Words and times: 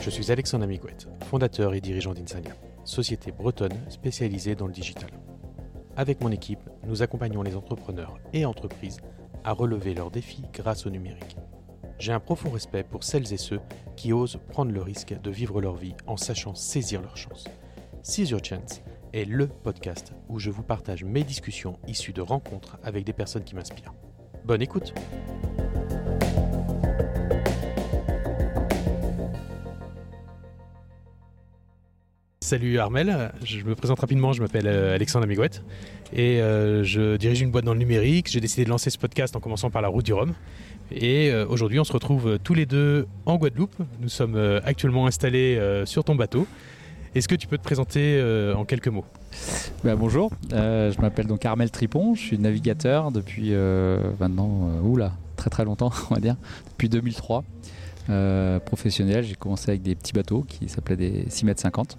Je 0.00 0.08
suis 0.08 0.32
Alexandre 0.32 0.64
Amigouette, 0.64 1.08
fondateur 1.24 1.74
et 1.74 1.82
dirigeant 1.82 2.14
d'Insania, 2.14 2.54
société 2.84 3.32
bretonne 3.32 3.78
spécialisée 3.90 4.54
dans 4.54 4.66
le 4.66 4.72
digital. 4.72 5.10
Avec 5.94 6.22
mon 6.22 6.30
équipe, 6.30 6.70
nous 6.86 7.02
accompagnons 7.02 7.42
les 7.42 7.56
entrepreneurs 7.56 8.18
et 8.32 8.46
entreprises 8.46 8.96
à 9.44 9.52
relever 9.52 9.92
leurs 9.92 10.10
défis 10.10 10.44
grâce 10.54 10.86
au 10.86 10.90
numérique. 10.90 11.36
J'ai 11.98 12.12
un 12.12 12.20
profond 12.20 12.48
respect 12.48 12.82
pour 12.82 13.04
celles 13.04 13.30
et 13.30 13.36
ceux 13.36 13.60
qui 13.94 14.14
osent 14.14 14.40
prendre 14.48 14.72
le 14.72 14.80
risque 14.80 15.20
de 15.20 15.30
vivre 15.30 15.60
leur 15.60 15.74
vie 15.76 15.94
en 16.06 16.16
sachant 16.16 16.54
saisir 16.54 17.02
leur 17.02 17.18
chance. 17.18 17.44
Seize 18.02 18.30
Your 18.30 18.42
Chance 18.42 18.80
est 19.12 19.26
le 19.26 19.48
podcast 19.48 20.14
où 20.30 20.38
je 20.38 20.48
vous 20.48 20.62
partage 20.62 21.04
mes 21.04 21.24
discussions 21.24 21.78
issues 21.86 22.14
de 22.14 22.22
rencontres 22.22 22.78
avec 22.82 23.04
des 23.04 23.12
personnes 23.12 23.44
qui 23.44 23.54
m'inspirent. 23.54 23.92
Bonne 24.46 24.62
écoute 24.62 24.94
Salut 32.50 32.80
Armel, 32.80 33.30
je 33.44 33.62
me 33.62 33.76
présente 33.76 34.00
rapidement, 34.00 34.32
je 34.32 34.42
m'appelle 34.42 34.66
euh, 34.66 34.96
Alexandre 34.96 35.22
Amigouette 35.22 35.62
et 36.12 36.40
euh, 36.40 36.82
je 36.82 37.16
dirige 37.16 37.40
une 37.42 37.52
boîte 37.52 37.64
dans 37.64 37.74
le 37.74 37.78
numérique. 37.78 38.28
J'ai 38.28 38.40
décidé 38.40 38.64
de 38.64 38.70
lancer 38.70 38.90
ce 38.90 38.98
podcast 38.98 39.36
en 39.36 39.38
commençant 39.38 39.70
par 39.70 39.82
la 39.82 39.86
route 39.86 40.04
du 40.04 40.12
Rhum. 40.12 40.32
Et 40.90 41.30
euh, 41.30 41.46
aujourd'hui, 41.46 41.78
on 41.78 41.84
se 41.84 41.92
retrouve 41.92 42.40
tous 42.42 42.54
les 42.54 42.66
deux 42.66 43.06
en 43.24 43.36
Guadeloupe. 43.36 43.76
Nous 44.00 44.08
sommes 44.08 44.36
actuellement 44.64 45.06
installés 45.06 45.60
sur 45.84 46.02
ton 46.02 46.16
bateau. 46.16 46.44
Est-ce 47.14 47.28
que 47.28 47.36
tu 47.36 47.46
peux 47.46 47.56
te 47.56 47.62
présenter 47.62 48.20
en 48.56 48.64
quelques 48.64 48.88
mots? 48.88 49.04
Bah, 49.84 49.94
Bonjour, 49.94 50.32
je 50.50 51.00
m'appelle 51.00 51.28
donc 51.28 51.44
Armel 51.44 51.70
Tripon, 51.70 52.16
je 52.16 52.20
suis 52.20 52.38
navigateur 52.38 53.12
depuis 53.12 53.52
maintenant, 54.18 54.72
oula, 54.82 55.12
très 55.36 55.50
très 55.50 55.64
longtemps, 55.64 55.92
on 56.10 56.14
va 56.14 56.20
dire, 56.20 56.34
depuis 56.72 56.88
2003. 56.88 57.44
professionnel, 58.64 59.22
j'ai 59.22 59.36
commencé 59.36 59.70
avec 59.70 59.82
des 59.82 59.94
petits 59.94 60.14
bateaux 60.14 60.42
qui 60.42 60.68
s'appelaient 60.68 60.96
des 60.96 61.26
6 61.28 61.44
mètres 61.44 61.60
50 61.60 61.96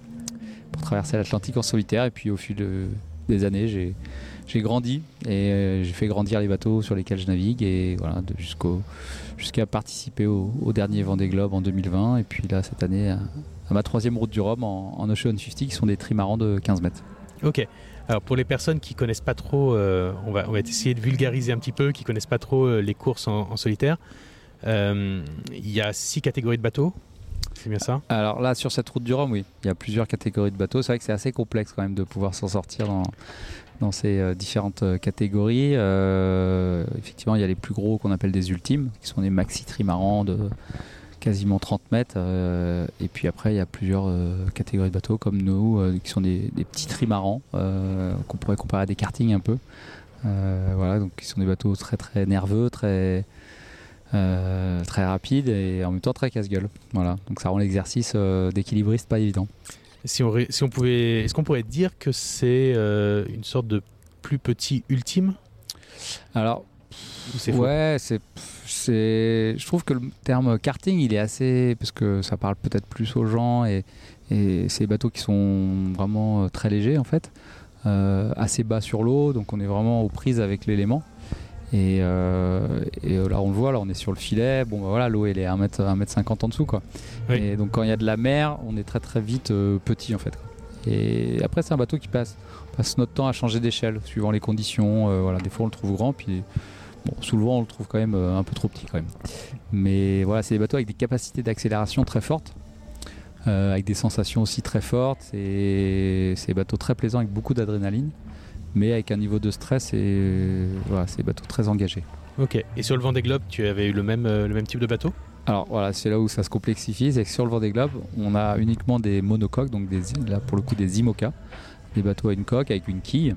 pour 0.72 0.82
traverser 0.82 1.16
l'Atlantique 1.16 1.56
en 1.56 1.62
solitaire. 1.62 2.04
Et 2.04 2.10
puis 2.10 2.30
au 2.30 2.36
fil 2.36 2.56
des 3.28 3.44
années, 3.44 3.68
j'ai 3.68 4.60
grandi 4.60 5.02
et 5.24 5.50
euh, 5.50 5.84
j'ai 5.84 5.92
fait 5.92 6.06
grandir 6.06 6.40
les 6.40 6.48
bateaux 6.48 6.82
sur 6.82 6.94
lesquels 6.94 7.18
je 7.18 7.26
navigue 7.26 7.62
et 7.62 7.96
voilà 7.98 8.22
jusqu'à 9.36 9.66
participer 9.66 10.26
au, 10.26 10.72
dernier 10.74 11.02
Vendée 11.02 11.28
Globe 11.28 11.54
en 11.54 11.62
2020 11.62 12.18
et 12.18 12.22
puis 12.22 12.46
là 12.48 12.62
cette 12.62 12.82
année 12.82 13.10
à, 13.10 13.18
ma 13.70 13.82
troisième 13.82 14.18
route 14.18 14.30
du 14.30 14.40
Rhum 14.40 14.64
en, 14.64 15.08
Ocean 15.08 15.36
50 15.38 15.54
qui 15.54 15.70
sont 15.70 15.86
des 15.86 15.96
trimarans 15.96 16.36
de 16.36 16.58
15 16.58 16.82
mètres. 16.82 17.02
Ok. 17.42 17.66
Alors 18.08 18.20
pour 18.20 18.36
les 18.36 18.44
personnes 18.44 18.80
qui 18.80 18.94
connaissent 18.94 19.20
pas 19.20 19.34
trop, 19.34 19.74
euh, 19.74 20.12
on, 20.26 20.32
va, 20.32 20.44
on, 20.48 20.52
va, 20.52 20.58
essayer 20.58 20.94
de 20.94 21.00
vulgariser 21.00 21.52
un 21.52 21.58
petit 21.58 21.72
peu, 21.72 21.92
qui 21.92 22.04
connaissent 22.04 22.26
pas 22.26 22.38
trop 22.38 22.66
euh, 22.66 22.82
les 22.82 22.94
courses 22.94 23.28
en, 23.28 23.56
solitaire. 23.56 23.96
Il 24.64 25.22
y 25.70 25.80
a 25.80 25.92
six 25.92 26.20
catégories 26.20 26.58
de 26.58 26.62
bateaux. 26.62 26.92
C'est 27.54 27.68
bien 27.68 27.78
ça 27.78 28.00
Alors 28.08 28.40
là, 28.40 28.54
sur 28.54 28.72
cette 28.72 28.88
route 28.88 29.02
du 29.02 29.14
Rhum, 29.14 29.30
oui, 29.32 29.44
il 29.62 29.66
y 29.66 29.70
a 29.70 29.74
plusieurs 29.74 30.06
catégories 30.06 30.50
de 30.50 30.56
bateaux. 30.56 30.82
C'est 30.82 30.92
vrai 30.92 30.98
que 30.98 31.04
c'est 31.04 31.12
assez 31.12 31.32
complexe 31.32 31.72
quand 31.72 31.82
même 31.82 31.94
de 31.94 32.02
pouvoir 32.02 32.34
s'en 32.34 32.48
sortir 32.48 32.86
dans, 33.80 33.92
ces 33.92 34.18
euh, 34.18 34.34
différentes 34.34 34.82
euh, 34.82 34.98
catégories. 34.98 35.72
Euh, 35.74 36.84
effectivement, 36.98 37.34
il 37.34 37.40
y 37.40 37.44
a 37.44 37.46
les 37.46 37.54
plus 37.54 37.74
gros 37.74 37.98
qu'on 37.98 38.12
appelle 38.12 38.32
des 38.32 38.50
ultimes, 38.50 38.90
qui 39.00 39.08
sont 39.08 39.20
des 39.20 39.30
maxi 39.30 39.64
trimarans 39.64 40.24
de 40.24 40.38
quasiment 41.20 41.60
30 41.60 41.80
mètres. 41.92 42.18
et 42.18 43.06
puis 43.06 43.28
après, 43.28 43.54
il 43.54 43.56
y 43.56 43.60
a 43.60 43.66
plusieurs 43.66 44.10
catégories 44.54 44.88
de 44.88 44.94
bateaux 44.94 45.18
comme 45.18 45.40
nous, 45.40 45.80
qui 46.02 46.10
sont 46.10 46.20
des, 46.20 46.50
petits 46.72 46.88
trimarans, 46.88 47.40
qu'on 47.52 48.36
pourrait 48.38 48.56
comparer 48.56 48.82
à 48.82 48.86
des 48.86 48.96
kartings 48.96 49.32
un 49.32 49.38
peu. 49.38 49.56
voilà, 50.24 50.98
donc 50.98 51.12
qui 51.16 51.26
sont 51.26 51.40
des 51.40 51.46
bateaux 51.46 51.76
très 51.76 51.96
très 51.96 52.26
nerveux, 52.26 52.70
très 52.70 53.24
euh, 54.14 54.84
très 54.84 55.04
rapide 55.04 55.48
et 55.48 55.84
en 55.84 55.92
même 55.92 56.00
temps 56.00 56.12
très 56.12 56.30
casse-gueule. 56.30 56.68
Voilà, 56.92 57.16
donc 57.28 57.40
ça 57.40 57.48
rend 57.48 57.58
l'exercice 57.58 58.12
euh, 58.14 58.50
d'équilibriste 58.50 59.08
pas 59.08 59.18
évident. 59.18 59.48
Si 60.04 60.22
on, 60.22 60.34
si 60.48 60.62
on 60.64 60.68
pouvait, 60.68 61.22
est-ce 61.22 61.32
qu'on 61.32 61.44
pourrait 61.44 61.62
dire 61.62 61.96
que 61.98 62.12
c'est 62.12 62.72
euh, 62.74 63.24
une 63.32 63.44
sorte 63.44 63.68
de 63.68 63.82
plus 64.20 64.38
petit 64.38 64.84
ultime? 64.88 65.34
Alors, 66.34 66.64
ouais, 67.48 67.96
c'est, 67.98 68.20
c'est, 68.66 69.54
je 69.56 69.66
trouve 69.66 69.84
que 69.84 69.94
le 69.94 70.02
terme 70.24 70.58
karting, 70.58 70.98
il 70.98 71.14
est 71.14 71.18
assez, 71.18 71.76
parce 71.78 71.92
que 71.92 72.20
ça 72.20 72.36
parle 72.36 72.56
peut-être 72.56 72.86
plus 72.86 73.16
aux 73.16 73.26
gens 73.26 73.64
et, 73.64 73.84
et 74.30 74.68
c'est 74.68 74.80
des 74.80 74.88
bateaux 74.88 75.10
qui 75.10 75.20
sont 75.20 75.92
vraiment 75.96 76.48
très 76.48 76.68
légers 76.68 76.98
en 76.98 77.04
fait, 77.04 77.30
assez 77.84 78.64
bas 78.64 78.80
sur 78.80 79.04
l'eau, 79.04 79.32
donc 79.32 79.52
on 79.52 79.60
est 79.60 79.66
vraiment 79.66 80.02
aux 80.02 80.08
prises 80.08 80.40
avec 80.40 80.66
l'élément. 80.66 81.02
Et, 81.72 82.00
euh, 82.02 82.84
et, 83.02 83.16
là, 83.16 83.40
on 83.40 83.48
le 83.48 83.54
voit, 83.54 83.72
là, 83.72 83.80
on 83.80 83.88
est 83.88 83.94
sur 83.94 84.12
le 84.12 84.18
filet. 84.18 84.64
Bon, 84.64 84.80
bah, 84.80 84.88
voilà, 84.88 85.08
l'eau, 85.08 85.24
elle 85.24 85.38
est 85.38 85.46
à 85.46 85.56
1m50 85.56 86.44
en 86.44 86.48
dessous, 86.48 86.66
quoi. 86.66 86.82
Et 87.30 87.56
donc, 87.56 87.70
quand 87.70 87.82
il 87.82 87.88
y 87.88 87.92
a 87.92 87.96
de 87.96 88.04
la 88.04 88.16
mer, 88.16 88.58
on 88.66 88.76
est 88.76 88.84
très 88.84 89.00
très 89.00 89.20
vite 89.20 89.50
euh, 89.50 89.78
petit, 89.82 90.14
en 90.14 90.18
fait. 90.18 90.38
Et 90.86 91.42
après, 91.42 91.62
c'est 91.62 91.72
un 91.72 91.78
bateau 91.78 91.96
qui 91.96 92.08
passe, 92.08 92.36
passe 92.76 92.98
notre 92.98 93.12
temps 93.12 93.26
à 93.26 93.32
changer 93.32 93.58
d'échelle, 93.58 94.00
suivant 94.04 94.30
les 94.30 94.40
conditions. 94.40 95.08
Euh, 95.08 95.22
voilà, 95.22 95.38
des 95.38 95.48
fois, 95.48 95.64
on 95.64 95.66
le 95.66 95.72
trouve 95.72 95.92
grand, 95.92 96.12
puis 96.12 96.42
bon, 97.06 97.14
sous 97.22 97.38
le 97.38 97.44
vent, 97.44 97.58
on 97.58 97.60
le 97.60 97.66
trouve 97.66 97.86
quand 97.86 97.98
même 97.98 98.14
un 98.14 98.42
peu 98.42 98.54
trop 98.54 98.68
petit, 98.68 98.84
quand 98.84 98.98
même. 98.98 99.06
Mais 99.72 100.24
voilà, 100.24 100.42
c'est 100.42 100.54
des 100.56 100.58
bateaux 100.58 100.76
avec 100.76 100.88
des 100.88 100.94
capacités 100.94 101.42
d'accélération 101.42 102.04
très 102.04 102.20
fortes. 102.20 102.52
avec 103.46 103.86
des 103.86 103.94
sensations 103.94 104.42
aussi 104.42 104.60
très 104.60 104.82
fortes. 104.82 105.20
C'est 105.30 106.34
des 106.46 106.54
bateaux 106.54 106.76
très 106.76 106.94
plaisants 106.94 107.18
avec 107.20 107.30
beaucoup 107.30 107.54
d'adrénaline 107.54 108.10
mais 108.74 108.92
avec 108.92 109.10
un 109.10 109.16
niveau 109.16 109.38
de 109.38 109.50
stress 109.50 109.92
et 109.94 110.66
voilà, 110.86 111.06
c'est 111.06 111.18
des 111.18 111.22
bateaux 111.22 111.44
très 111.46 111.68
engagés. 111.68 112.04
Ok, 112.38 112.64
et 112.76 112.82
sur 112.82 112.96
le 112.96 113.02
Vendée 113.02 113.22
Globe, 113.22 113.42
tu 113.48 113.66
avais 113.66 113.88
eu 113.88 113.92
le 113.92 114.02
même, 114.02 114.26
euh, 114.26 114.48
le 114.48 114.54
même 114.54 114.66
type 114.66 114.80
de 114.80 114.86
bateau? 114.86 115.12
Alors 115.46 115.66
voilà, 115.68 115.92
c'est 115.92 116.08
là 116.08 116.18
où 116.18 116.28
ça 116.28 116.42
se 116.42 116.48
complexifie, 116.48 117.12
c'est 117.12 117.24
que 117.24 117.30
sur 117.30 117.44
le 117.44 117.50
Vendée 117.50 117.70
Globe, 117.70 117.90
on 118.16 118.34
a 118.34 118.56
uniquement 118.58 119.00
des 119.00 119.20
monocoques, 119.22 119.70
donc 119.70 119.88
des, 119.88 120.00
là 120.28 120.40
pour 120.40 120.56
le 120.56 120.62
coup 120.62 120.74
des 120.74 121.00
IMOCA, 121.00 121.32
des 121.94 122.02
bateaux 122.02 122.28
à 122.28 122.32
une 122.32 122.44
coque 122.44 122.70
avec 122.70 122.88
une 122.88 123.00
quille. 123.00 123.34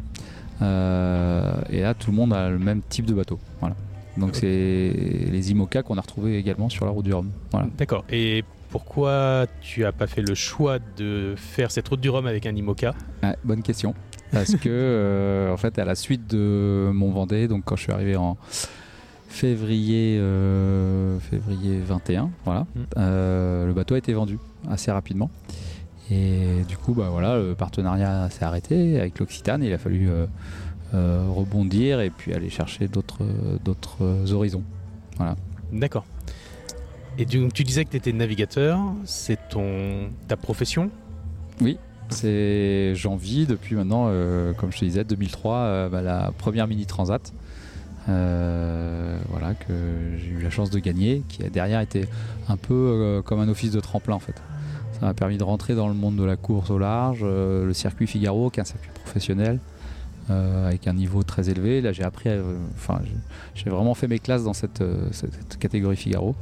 Euh, 0.61 1.53
et 1.69 1.81
là, 1.81 1.93
tout 1.93 2.11
le 2.11 2.15
monde 2.15 2.31
a 2.31 2.49
le 2.49 2.59
même 2.59 2.81
type 2.87 3.05
de 3.05 3.13
bateau. 3.13 3.39
Voilà. 3.59 3.75
Donc 4.17 4.35
c'est 4.35 4.47
les 4.47 5.51
IMOCA 5.51 5.83
qu'on 5.83 5.97
a 5.97 6.01
retrouvés 6.01 6.37
également 6.37 6.69
sur 6.69 6.85
la 6.85 6.91
route 6.91 7.03
du 7.03 7.13
Rhum. 7.13 7.29
Voilà. 7.51 7.67
D'accord. 7.77 8.05
Et 8.09 8.45
pourquoi 8.69 9.47
tu 9.59 9.83
as 9.83 9.91
pas 9.91 10.07
fait 10.07 10.21
le 10.21 10.35
choix 10.35 10.79
de 10.95 11.33
faire 11.35 11.71
cette 11.71 11.87
route 11.89 11.99
du 11.99 12.09
Rhum 12.09 12.25
avec 12.25 12.45
un 12.45 12.55
IMOCA? 12.55 12.93
Bonne 13.43 13.61
question 13.61 13.93
parce 14.31 14.55
que 14.55 14.69
euh, 14.69 15.53
en 15.53 15.57
fait 15.57 15.79
à 15.79 15.85
la 15.85 15.95
suite 15.95 16.27
de 16.27 16.89
mon 16.93 17.11
Vendée, 17.11 17.47
donc 17.47 17.63
quand 17.65 17.75
je 17.75 17.83
suis 17.83 17.91
arrivé 17.91 18.15
en 18.15 18.37
février 19.27 20.17
euh, 20.19 21.19
février 21.19 21.79
21, 21.79 22.29
voilà, 22.45 22.61
mm. 22.61 22.79
euh, 22.97 23.65
le 23.65 23.73
bateau 23.73 23.95
a 23.95 23.97
été 23.97 24.13
vendu 24.13 24.39
assez 24.69 24.91
rapidement. 24.91 25.29
Et 26.11 26.63
du 26.67 26.77
coup, 26.77 26.93
bah 26.93 27.09
voilà, 27.09 27.39
le 27.39 27.55
partenariat 27.55 28.29
s'est 28.29 28.45
arrêté 28.45 28.99
avec 28.99 29.17
l'Occitane. 29.17 29.63
Il 29.63 29.73
a 29.73 29.79
fallu 29.79 30.09
rebondir 30.93 31.99
et 31.99 32.11
puis 32.11 32.33
aller 32.33 32.49
chercher 32.49 32.87
d'autres 32.87 33.25
d'autres 33.63 34.31
horizons. 34.31 34.63
Voilà. 35.17 35.35
D'accord. 35.73 36.05
Et 37.17 37.25
tu, 37.25 37.47
tu 37.51 37.63
disais 37.63 37.85
que 37.85 37.89
tu 37.89 37.97
étais 37.97 38.11
navigateur, 38.11 38.79
c'est 39.05 39.49
ton 39.49 40.11
ta 40.27 40.37
profession? 40.37 40.91
Oui, 41.59 41.79
c'est 42.09 42.93
j'en 42.95 43.15
vis 43.15 43.47
depuis 43.47 43.75
maintenant, 43.75 44.05
euh, 44.07 44.53
comme 44.53 44.71
je 44.71 44.79
te 44.79 44.85
disais, 44.85 45.03
2003, 45.03 45.55
euh, 45.55 45.89
bah, 45.89 46.01
la 46.01 46.31
première 46.37 46.67
mini 46.67 46.85
transat. 46.85 47.33
Euh, 48.07 49.17
que 49.67 49.73
j'ai 50.17 50.31
eu 50.31 50.41
la 50.41 50.49
chance 50.49 50.69
de 50.69 50.79
gagner, 50.79 51.23
qui 51.29 51.41
derrière 51.49 51.79
été 51.79 52.07
un 52.49 52.57
peu 52.57 53.21
comme 53.25 53.39
un 53.39 53.47
office 53.47 53.71
de 53.71 53.79
tremplin 53.79 54.15
en 54.15 54.19
fait. 54.19 54.35
Ça 54.99 55.05
m'a 55.05 55.13
permis 55.13 55.37
de 55.37 55.43
rentrer 55.43 55.75
dans 55.75 55.87
le 55.87 55.93
monde 55.93 56.15
de 56.17 56.23
la 56.23 56.35
course 56.35 56.69
au 56.71 56.77
large, 56.77 57.23
le 57.23 57.71
circuit 57.73 58.05
Figaro, 58.05 58.49
qui 58.49 58.59
est 58.59 58.63
un 58.63 58.65
circuit 58.65 58.89
professionnel. 59.03 59.59
avec 60.29 60.87
un 60.87 60.93
niveau 60.93 61.23
très 61.23 61.49
élevé. 61.49 61.79
Là, 61.79 61.93
j'ai 61.93 62.03
appris, 62.03 62.29
j'ai 63.53 63.69
vraiment 63.69 63.93
fait 63.93 64.07
mes 64.07 64.19
classes 64.19 64.43
dans 64.43 64.53
cette 64.53 64.83
catégorie 65.59 65.95
Figaro. 65.95 66.35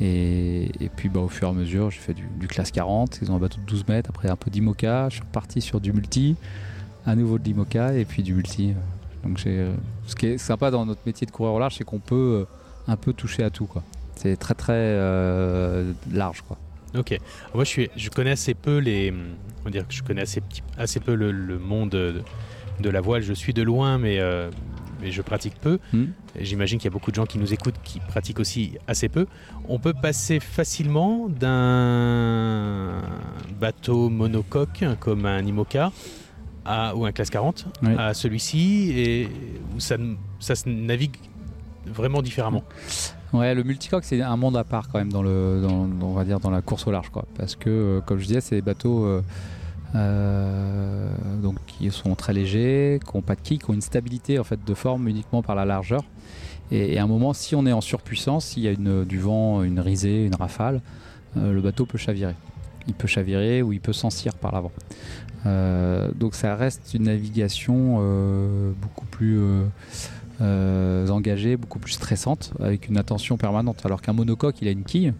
Et, 0.00 0.90
puis 0.94 1.08
bah, 1.08 1.20
au 1.20 1.28
fur 1.28 1.48
et 1.48 1.50
à 1.50 1.54
mesure, 1.54 1.90
j'ai 1.90 2.00
fait 2.00 2.14
du, 2.14 2.48
classe 2.48 2.70
40, 2.70 3.18
ils 3.22 3.30
ont 3.30 3.36
un 3.36 3.38
bateau 3.38 3.58
de 3.60 3.66
12 3.66 3.88
mètres, 3.88 4.10
après 4.10 4.28
un 4.28 4.36
peu 4.36 4.50
d'IMOCA, 4.50 5.08
je 5.08 5.14
suis 5.14 5.22
reparti 5.22 5.60
sur 5.60 5.80
du 5.80 5.92
multi, 5.92 6.36
à 7.06 7.14
nouveau 7.14 7.38
de 7.38 7.44
l'IMOCA 7.44 7.94
et 7.94 8.04
puis 8.04 8.22
du 8.22 8.34
multi. 8.34 8.74
Donc 9.24 9.42
euh, 9.46 9.74
ce 10.06 10.14
qui 10.14 10.26
est 10.26 10.38
sympa 10.38 10.70
dans 10.70 10.84
notre 10.84 11.00
métier 11.06 11.26
de 11.26 11.30
coureur 11.30 11.54
au 11.54 11.58
large, 11.58 11.76
c'est 11.76 11.84
qu'on 11.84 11.98
peut 11.98 12.46
euh, 12.46 12.92
un 12.92 12.96
peu 12.96 13.12
toucher 13.12 13.42
à 13.42 13.50
tout. 13.50 13.68
C'est 14.16 14.36
très 14.36 14.54
très 14.54 14.72
euh, 14.74 15.92
large. 16.12 16.42
Quoi. 16.42 16.58
Ok. 16.96 17.18
Moi, 17.54 17.64
je, 17.64 17.68
suis, 17.68 17.90
je 17.96 18.10
connais 18.10 18.30
assez 18.30 18.54
peu 18.54 18.78
les, 18.78 19.12
on 19.64 19.70
dire 19.70 19.86
que 19.86 19.94
je 19.94 20.02
connais 20.02 20.22
assez, 20.22 21.00
peu 21.00 21.14
le, 21.14 21.58
monde 21.58 21.90
de, 21.90 22.22
de, 22.80 22.90
la 22.90 23.00
voile. 23.00 23.22
Je 23.22 23.32
suis 23.32 23.52
de 23.52 23.62
loin, 23.62 23.98
mais 23.98 24.20
mais 25.00 25.10
je 25.10 25.22
pratique 25.22 25.54
peu. 25.60 25.78
Hmm. 25.92 26.06
J'imagine 26.40 26.78
qu'il 26.78 26.86
y 26.86 26.92
a 26.92 26.92
beaucoup 26.92 27.10
de 27.10 27.16
gens 27.16 27.26
qui 27.26 27.38
nous 27.38 27.52
écoutent 27.52 27.76
qui 27.82 28.00
pratiquent 28.00 28.40
aussi 28.40 28.74
assez 28.86 29.08
peu. 29.08 29.26
On 29.68 29.78
peut 29.78 29.94
passer 29.94 30.40
facilement 30.40 31.28
d'un 31.28 33.02
bateau 33.60 34.08
monocoque 34.08 34.84
comme 35.00 35.26
un 35.26 35.44
IMOCA 35.44 35.92
à, 36.64 36.96
ou 36.96 37.06
un 37.06 37.12
classe 37.12 37.30
40 37.30 37.66
à 37.96 38.14
celui-ci 38.14 38.92
et 38.96 39.28
où 39.74 39.80
ça, 39.80 39.96
ça 40.40 40.54
se 40.54 40.68
navigue 40.68 41.16
vraiment 41.86 42.22
différemment. 42.22 42.64
Ouais, 43.32 43.54
le 43.54 43.62
multicoque 43.62 44.04
c'est 44.04 44.20
un 44.22 44.36
monde 44.36 44.56
à 44.56 44.64
part 44.64 44.88
quand 44.88 44.98
même 44.98 45.12
dans 45.12 45.22
le, 45.22 45.60
dans, 45.62 45.88
on 46.06 46.14
va 46.14 46.24
dire 46.24 46.40
dans 46.40 46.50
la 46.50 46.62
course 46.62 46.86
au 46.86 46.90
large 46.90 47.10
quoi, 47.10 47.26
parce 47.36 47.54
que 47.56 48.00
comme 48.06 48.18
je 48.18 48.26
disais, 48.26 48.40
c'est 48.40 48.56
des 48.56 48.62
bateaux 48.62 49.20
donc 49.94 51.56
qui 51.66 51.90
sont 51.90 52.14
très 52.14 52.32
légers, 52.32 53.00
qui 53.04 53.16
n'ont 53.16 53.22
pas 53.22 53.34
de 53.34 53.40
quille, 53.40 53.58
qui 53.58 53.70
ont 53.70 53.74
une 53.74 53.80
stabilité 53.80 54.38
en 54.38 54.44
fait 54.44 54.62
de 54.64 54.74
forme 54.74 55.08
uniquement 55.08 55.42
par 55.42 55.54
la 55.54 55.64
largeur. 55.64 56.02
Et, 56.70 56.98
à 56.98 57.02
un 57.02 57.06
moment, 57.06 57.32
si 57.32 57.54
on 57.54 57.64
est 57.66 57.72
en 57.72 57.80
surpuissance, 57.80 58.46
s'il 58.46 58.64
y 58.64 58.68
a 58.68 58.74
du 58.74 59.18
vent, 59.18 59.62
une 59.62 59.80
risée, 59.80 60.26
une 60.26 60.34
rafale, 60.34 60.80
le 61.36 61.60
bateau 61.60 61.86
peut 61.86 61.98
chavirer 61.98 62.34
il 62.86 62.94
peut 62.94 63.08
chavirer 63.08 63.62
ou 63.62 63.72
il 63.72 63.80
peut 63.80 63.92
s'encir 63.92 64.34
par 64.34 64.52
l'avant. 64.52 64.72
Euh, 65.44 66.10
donc 66.14 66.34
ça 66.34 66.54
reste 66.56 66.94
une 66.94 67.04
navigation 67.04 67.98
euh, 68.00 68.72
beaucoup 68.80 69.06
plus 69.06 69.38
euh, 70.40 71.08
engagée, 71.08 71.56
beaucoup 71.56 71.78
plus 71.78 71.92
stressante, 71.92 72.52
avec 72.60 72.88
une 72.88 72.96
attention 72.96 73.36
permanente. 73.36 73.84
Alors 73.84 74.02
qu'un 74.02 74.12
monocoque, 74.12 74.56
il 74.62 74.68
a 74.68 74.70
une 74.70 74.84
quille, 74.84 75.12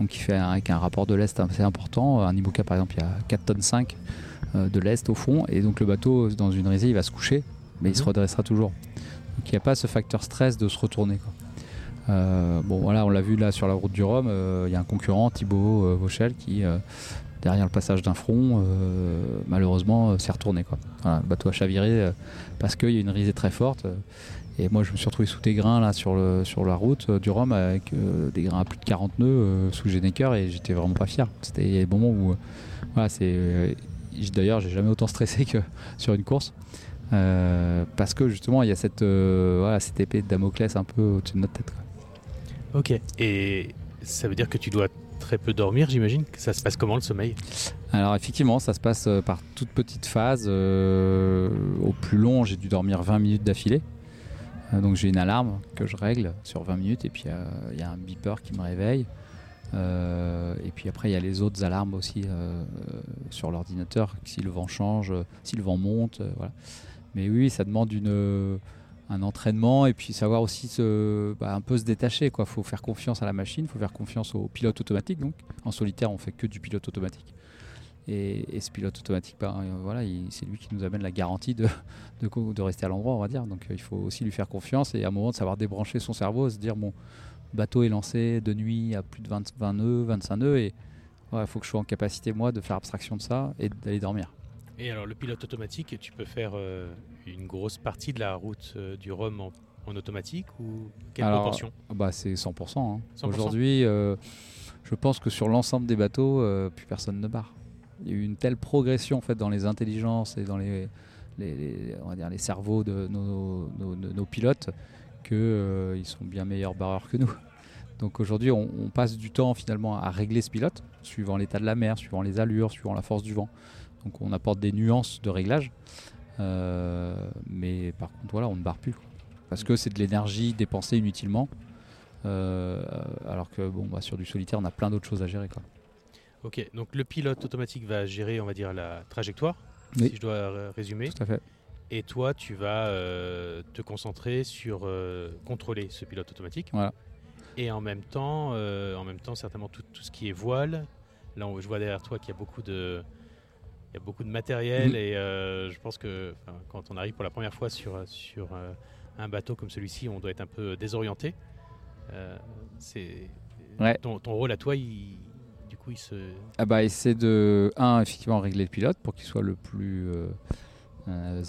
donc 0.00 0.14
il 0.16 0.18
fait 0.18 0.34
avec 0.36 0.70
un 0.70 0.78
rapport 0.78 1.06
de 1.06 1.14
lest 1.14 1.38
assez 1.40 1.62
important. 1.62 2.20
Un 2.22 2.36
Imoca 2.36 2.64
par 2.64 2.76
exemple, 2.76 2.94
il 2.98 3.02
y 3.02 3.06
a 3.06 3.10
4 3.28 3.44
tonnes 3.44 3.62
5 3.62 3.96
de 4.54 4.80
lest 4.80 5.08
au 5.08 5.14
fond, 5.14 5.44
et 5.48 5.60
donc 5.60 5.78
le 5.78 5.86
bateau 5.86 6.28
dans 6.30 6.50
une 6.50 6.66
risée, 6.66 6.88
il 6.88 6.94
va 6.94 7.02
se 7.02 7.12
coucher, 7.12 7.44
mais 7.80 7.90
il 7.90 7.94
se 7.94 8.02
mhm. 8.02 8.08
redressera 8.08 8.42
toujours. 8.42 8.72
Donc 9.36 9.46
il 9.46 9.52
n'y 9.52 9.58
a 9.58 9.60
pas 9.60 9.74
ce 9.74 9.86
facteur 9.86 10.22
stress 10.22 10.58
de 10.58 10.68
se 10.68 10.78
retourner. 10.78 11.18
Euh, 12.08 12.60
bon 12.64 12.78
voilà, 12.78 13.06
on 13.06 13.10
l'a 13.10 13.20
vu 13.20 13.36
là 13.36 13.52
sur 13.52 13.68
la 13.68 13.74
route 13.74 13.92
du 13.92 14.02
Rhum, 14.02 14.26
euh, 14.28 14.64
il 14.68 14.72
y 14.72 14.76
a 14.76 14.80
un 14.80 14.84
concurrent, 14.84 15.30
Thibaut 15.30 15.84
euh, 15.84 15.96
Vauchel, 15.98 16.34
qui 16.34 16.62
derrière 17.42 17.64
le 17.64 17.70
passage 17.70 18.02
d'un 18.02 18.12
front, 18.12 18.62
malheureusement 19.48 20.18
s'est 20.18 20.32
retourné. 20.32 20.62
Quoi. 20.62 20.78
le 21.06 21.26
bateau 21.26 21.48
a 21.48 21.52
chaviré 21.52 22.12
parce 22.58 22.76
qu'il 22.76 22.90
y 22.90 22.98
a 22.98 23.00
une 23.00 23.08
risée 23.08 23.32
très 23.32 23.50
forte. 23.50 23.86
Et 24.60 24.68
moi, 24.70 24.82
je 24.82 24.92
me 24.92 24.96
suis 24.96 25.06
retrouvé 25.06 25.26
sous 25.26 25.40
des 25.40 25.54
grains 25.54 25.80
là 25.80 25.92
sur, 25.92 26.14
le, 26.14 26.44
sur 26.44 26.64
la 26.64 26.74
route 26.74 27.10
du 27.10 27.30
Rhum 27.30 27.52
avec 27.52 27.92
des 28.34 28.42
grains 28.42 28.60
à 28.60 28.64
plus 28.64 28.78
de 28.78 28.84
40 28.84 29.18
nœuds 29.18 29.70
sous 29.72 29.88
Généker 29.88 30.34
et 30.34 30.50
j'étais 30.50 30.72
vraiment 30.72 30.94
pas 30.94 31.06
fier. 31.06 31.28
C'était 31.42 31.64
des 31.64 31.86
moments 31.86 32.10
où, 32.10 32.36
voilà, 32.94 33.08
c'est. 33.08 33.76
D'ailleurs, 34.34 34.60
j'ai 34.60 34.70
jamais 34.70 34.90
autant 34.90 35.06
stressé 35.06 35.44
que 35.44 35.58
sur 35.98 36.14
une 36.14 36.24
course. 36.24 36.52
parce 37.10 38.14
que 38.14 38.28
justement, 38.28 38.62
il 38.62 38.68
y 38.68 38.72
a 38.72 38.76
cette, 38.76 39.02
voilà, 39.02 39.80
cette 39.80 39.98
épée 40.00 40.22
de 40.22 40.28
Damoclès 40.28 40.76
un 40.76 40.84
peu 40.84 41.02
au-dessus 41.02 41.34
de 41.34 41.40
notre 41.40 41.54
tête. 41.54 41.72
Ok. 42.74 42.92
Et 43.18 43.74
ça 44.02 44.28
veut 44.28 44.34
dire 44.34 44.48
que 44.48 44.58
tu 44.58 44.70
dois 44.70 44.88
très 45.18 45.38
peu 45.38 45.52
dormir, 45.52 45.88
j'imagine? 45.88 46.24
Ça 46.36 46.52
se 46.52 46.62
passe 46.62 46.76
comment 46.76 46.94
le 46.94 47.00
sommeil? 47.00 47.34
Alors 47.92 48.14
effectivement, 48.14 48.58
ça 48.58 48.72
se 48.72 48.80
passe 48.80 49.06
euh, 49.06 49.20
par 49.20 49.40
toutes 49.54 49.68
petites 49.68 50.06
phases. 50.06 50.46
Euh, 50.48 51.50
au 51.82 51.92
plus 51.92 52.18
long, 52.18 52.44
j'ai 52.44 52.56
dû 52.56 52.68
dormir 52.68 53.02
20 53.02 53.18
minutes 53.18 53.44
d'affilée. 53.44 53.82
Euh, 54.72 54.80
donc 54.80 54.96
j'ai 54.96 55.08
une 55.08 55.16
alarme 55.16 55.60
que 55.74 55.86
je 55.86 55.96
règle 55.96 56.32
sur 56.44 56.62
20 56.62 56.76
minutes 56.76 57.04
et 57.04 57.10
puis 57.10 57.24
il 57.72 57.78
y 57.78 57.82
a 57.82 57.90
un 57.90 57.96
beeper 57.96 58.42
qui 58.42 58.52
me 58.52 58.62
réveille. 58.62 59.06
et 59.74 60.70
puis 60.74 60.88
après, 60.88 61.10
il 61.10 61.12
y 61.12 61.16
a 61.16 61.20
les 61.20 61.42
autres 61.42 61.64
alarmes 61.64 61.94
aussi 61.94 62.24
sur 63.30 63.50
l'ordinateur, 63.50 64.16
si 64.24 64.40
le 64.40 64.50
vent 64.50 64.66
change, 64.66 65.12
si 65.44 65.56
le 65.56 65.62
vent 65.62 65.76
monte. 65.76 66.22
voilà. 66.36 66.52
Mais 67.14 67.28
oui, 67.28 67.50
ça 67.50 67.64
demande 67.64 67.92
une 67.92 68.60
un 69.10 69.22
entraînement 69.22 69.86
et 69.86 69.92
puis 69.92 70.12
savoir 70.12 70.40
aussi 70.40 70.70
bah, 71.38 71.54
un 71.54 71.60
peu 71.60 71.76
se 71.76 71.84
détacher. 71.84 72.30
Il 72.36 72.46
faut 72.46 72.62
faire 72.62 72.80
confiance 72.80 73.22
à 73.22 73.26
la 73.26 73.32
machine, 73.32 73.64
il 73.64 73.68
faut 73.68 73.78
faire 73.78 73.92
confiance 73.92 74.34
au 74.34 74.48
pilote 74.48 74.80
automatique. 74.80 75.18
Donc. 75.18 75.34
En 75.64 75.72
solitaire, 75.72 76.10
on 76.10 76.18
fait 76.18 76.32
que 76.32 76.46
du 76.46 76.60
pilote 76.60 76.86
automatique. 76.88 77.34
Et, 78.08 78.58
ce 78.60 78.70
pilote 78.70 78.98
automatique, 78.98 79.36
bah, 79.38 79.56
euh, 79.60 79.78
voilà, 79.82 80.00
c'est 80.30 80.46
lui 80.46 80.58
qui 80.58 80.74
nous 80.74 80.82
amène 80.82 81.02
la 81.02 81.12
garantie 81.12 81.54
de, 81.54 81.68
de, 82.20 82.62
rester 82.62 82.86
à 82.86 82.88
l'endroit, 82.88 83.14
on 83.14 83.20
va 83.20 83.28
dire. 83.28 83.44
Donc 83.46 83.66
euh, 83.70 83.74
il 83.74 83.80
faut 83.80 83.96
aussi 83.96 84.24
lui 84.24 84.32
faire 84.32 84.48
confiance 84.48 84.94
et 84.94 85.04
à 85.04 85.08
un 85.08 85.10
moment 85.10 85.30
de 85.30 85.36
savoir 85.36 85.56
débrancher 85.56 86.00
son 86.00 86.12
cerveau, 86.12 86.50
se 86.50 86.58
dire 86.58 86.76
mon 86.76 86.92
bateau 87.54 87.82
est 87.82 87.88
lancé 87.88 88.40
de 88.40 88.54
nuit 88.54 88.94
à 88.94 89.02
plus 89.02 89.22
de 89.22 89.28
20, 89.28 89.52
20 89.58 89.72
nœuds, 89.74 90.04
25 90.04 90.36
nœuds 90.36 90.58
et 90.58 90.74
il 91.32 91.46
faut 91.46 91.60
que 91.60 91.66
je 91.66 91.70
sois 91.70 91.80
en 91.80 91.84
capacité 91.84 92.32
moi 92.32 92.50
de 92.52 92.60
faire 92.60 92.76
abstraction 92.76 93.16
de 93.16 93.22
ça 93.22 93.54
et 93.58 93.68
d'aller 93.68 94.00
dormir. 94.00 94.32
Et 94.80 94.90
alors 94.90 95.04
le 95.04 95.14
pilote 95.14 95.44
automatique, 95.44 95.98
tu 96.00 96.10
peux 96.10 96.24
faire 96.24 96.52
euh, 96.54 96.90
une 97.26 97.46
grosse 97.46 97.76
partie 97.76 98.14
de 98.14 98.20
la 98.20 98.34
route 98.34 98.72
euh, 98.76 98.96
du 98.96 99.12
Rhum 99.12 99.40
en, 99.40 99.50
automatique 99.94 100.46
ou 100.60 100.88
quelle 101.12 101.26
proportion? 101.26 101.72
bah 101.92 102.12
C'est 102.12 102.32
100%. 102.32 102.78
Hein. 102.78 103.00
Aujourd'hui, 103.24 103.84
euh, 103.84 104.14
je 104.84 104.94
pense 104.94 105.18
que 105.18 105.28
sur 105.28 105.48
l'ensemble 105.48 105.86
des 105.86 105.96
bateaux, 105.96 106.40
plus 106.76 106.86
personne 106.86 107.20
ne 107.20 107.26
barre. 107.26 107.52
Il 108.02 108.10
y 108.10 108.12
a 108.12 108.16
eu 108.16 108.22
une 108.22 108.36
telle 108.36 108.56
progression 108.56 109.20
en 109.26 109.34
dans 109.34 109.48
les 109.48 109.66
intelligences 109.66 110.36
et 110.36 110.44
dans 110.44 110.58
les, 110.58 110.88
cerveaux 112.38 112.84
de 112.84 113.08
nos, 113.08 114.26
pilotes 114.26 114.70
qu'ils 115.24 116.06
sont 116.06 116.24
bien 116.24 116.44
meilleurs 116.44 116.74
barreurs 116.74 117.08
que 117.08 117.16
nous. 117.16 117.32
Donc 117.98 118.18
aujourd'hui, 118.18 118.50
on, 118.50 118.68
on, 118.82 118.88
passe 118.88 119.18
du 119.18 119.30
temps 119.30 119.52
finalement 119.52 119.98
à 119.98 120.10
régler 120.10 120.40
ce 120.40 120.50
pilote, 120.50 120.82
suivant 121.02 121.36
l'état 121.36 121.58
de 121.58 121.66
la 121.66 121.74
mer, 121.74 121.98
suivant 121.98 122.22
les 122.22 122.40
allures, 122.40 122.70
suivant 122.70 122.94
la 122.94 123.02
force 123.02 123.22
du 123.22 123.34
vent. 123.34 123.50
Donc 124.04 124.20
on 124.20 124.32
apporte 124.32 124.60
des 124.60 124.72
nuances 124.72 125.20
de 125.22 125.30
réglage. 125.30 125.70
Euh, 126.38 127.14
mais 127.46 127.92
par 127.92 128.10
contre, 128.10 128.32
voilà, 128.32 128.48
on 128.48 128.56
ne 128.56 128.62
barre 128.62 128.78
plus. 128.78 128.94
Parce 129.48 129.64
que 129.64 129.76
c'est 129.76 129.90
de 129.90 129.98
l'énergie 129.98 130.52
dépensée 130.54 130.96
inutilement. 130.96 131.48
Euh, 132.26 132.82
alors 133.28 133.50
que 133.50 133.68
bon, 133.68 133.86
bah, 133.86 134.00
sur 134.00 134.16
du 134.16 134.24
solitaire, 134.24 134.58
on 134.58 134.64
a 134.64 134.70
plein 134.70 134.90
d'autres 134.90 135.08
choses 135.08 135.22
à 135.22 135.26
gérer. 135.26 135.48
Quoi. 135.48 135.62
Ok, 136.42 136.70
donc 136.74 136.94
le 136.94 137.04
pilote 137.04 137.44
automatique 137.44 137.84
va 137.84 138.06
gérer, 138.06 138.40
on 138.40 138.46
va 138.46 138.54
dire, 138.54 138.72
la 138.72 139.04
trajectoire, 139.08 139.56
si 139.96 140.14
je 140.14 140.20
dois 140.20 140.70
résumer. 140.72 141.10
Tout 141.10 141.22
à 141.22 141.26
fait. 141.26 141.42
Et 141.90 142.02
toi, 142.02 142.34
tu 142.34 142.54
vas 142.54 142.86
euh, 142.86 143.62
te 143.74 143.82
concentrer 143.82 144.44
sur 144.44 144.88
contrôler 145.44 145.88
ce 145.90 146.04
pilote 146.04 146.30
automatique. 146.30 146.68
Voilà. 146.72 146.92
Et 147.56 147.70
en 147.70 147.80
même 147.80 148.02
temps, 148.02 148.50
en 148.52 149.04
même 149.04 149.20
temps, 149.20 149.34
certainement 149.34 149.68
tout, 149.68 149.82
tout, 149.92 150.02
ce 150.02 150.10
qui 150.10 150.28
est 150.28 150.32
voile. 150.32 150.86
Là, 151.36 151.46
je 151.58 151.66
vois 151.66 151.78
derrière 151.78 152.02
toi 152.02 152.18
qu'il 152.18 152.28
y 152.28 152.36
a 152.36 152.38
beaucoup 152.38 152.62
de, 152.62 153.02
il 153.92 153.94
y 153.94 153.96
a 153.96 154.04
beaucoup 154.04 154.22
de 154.22 154.28
matériel 154.28 154.90
mhm. 154.90 154.96
et 154.96 155.16
euh, 155.16 155.70
je 155.70 155.80
pense 155.80 155.98
que 155.98 156.34
quand 156.68 156.90
on 156.90 156.96
arrive 156.96 157.14
pour 157.14 157.24
la 157.24 157.30
première 157.30 157.54
fois 157.54 157.68
sur, 157.68 158.06
sur 158.06 158.48
euh, 158.52 158.72
un 159.18 159.28
bateau 159.28 159.56
comme 159.56 159.70
celui-ci, 159.70 160.08
on 160.08 160.20
doit 160.20 160.30
être 160.30 160.40
un 160.40 160.46
peu 160.46 160.76
désorienté. 160.76 161.34
Euh, 162.12 162.36
c'est 162.78 163.28
ton, 164.00 164.20
rôle 164.26 164.52
à 164.52 164.56
toi, 164.56 164.76
il, 164.76 165.18
coup, 165.80 165.90
il 165.90 165.98
se. 165.98 166.14
Ah 166.58 166.66
bah, 166.66 166.88
c'est 166.88 167.14
de 167.14 167.72
un 167.76 168.00
effectivement 168.00 168.40
régler 168.40 168.64
le 168.64 168.70
pilote 168.70 168.98
pour 169.02 169.14
qu'il 169.14 169.26
soit 169.26 169.42
le 169.42 169.54
plus 169.54 170.08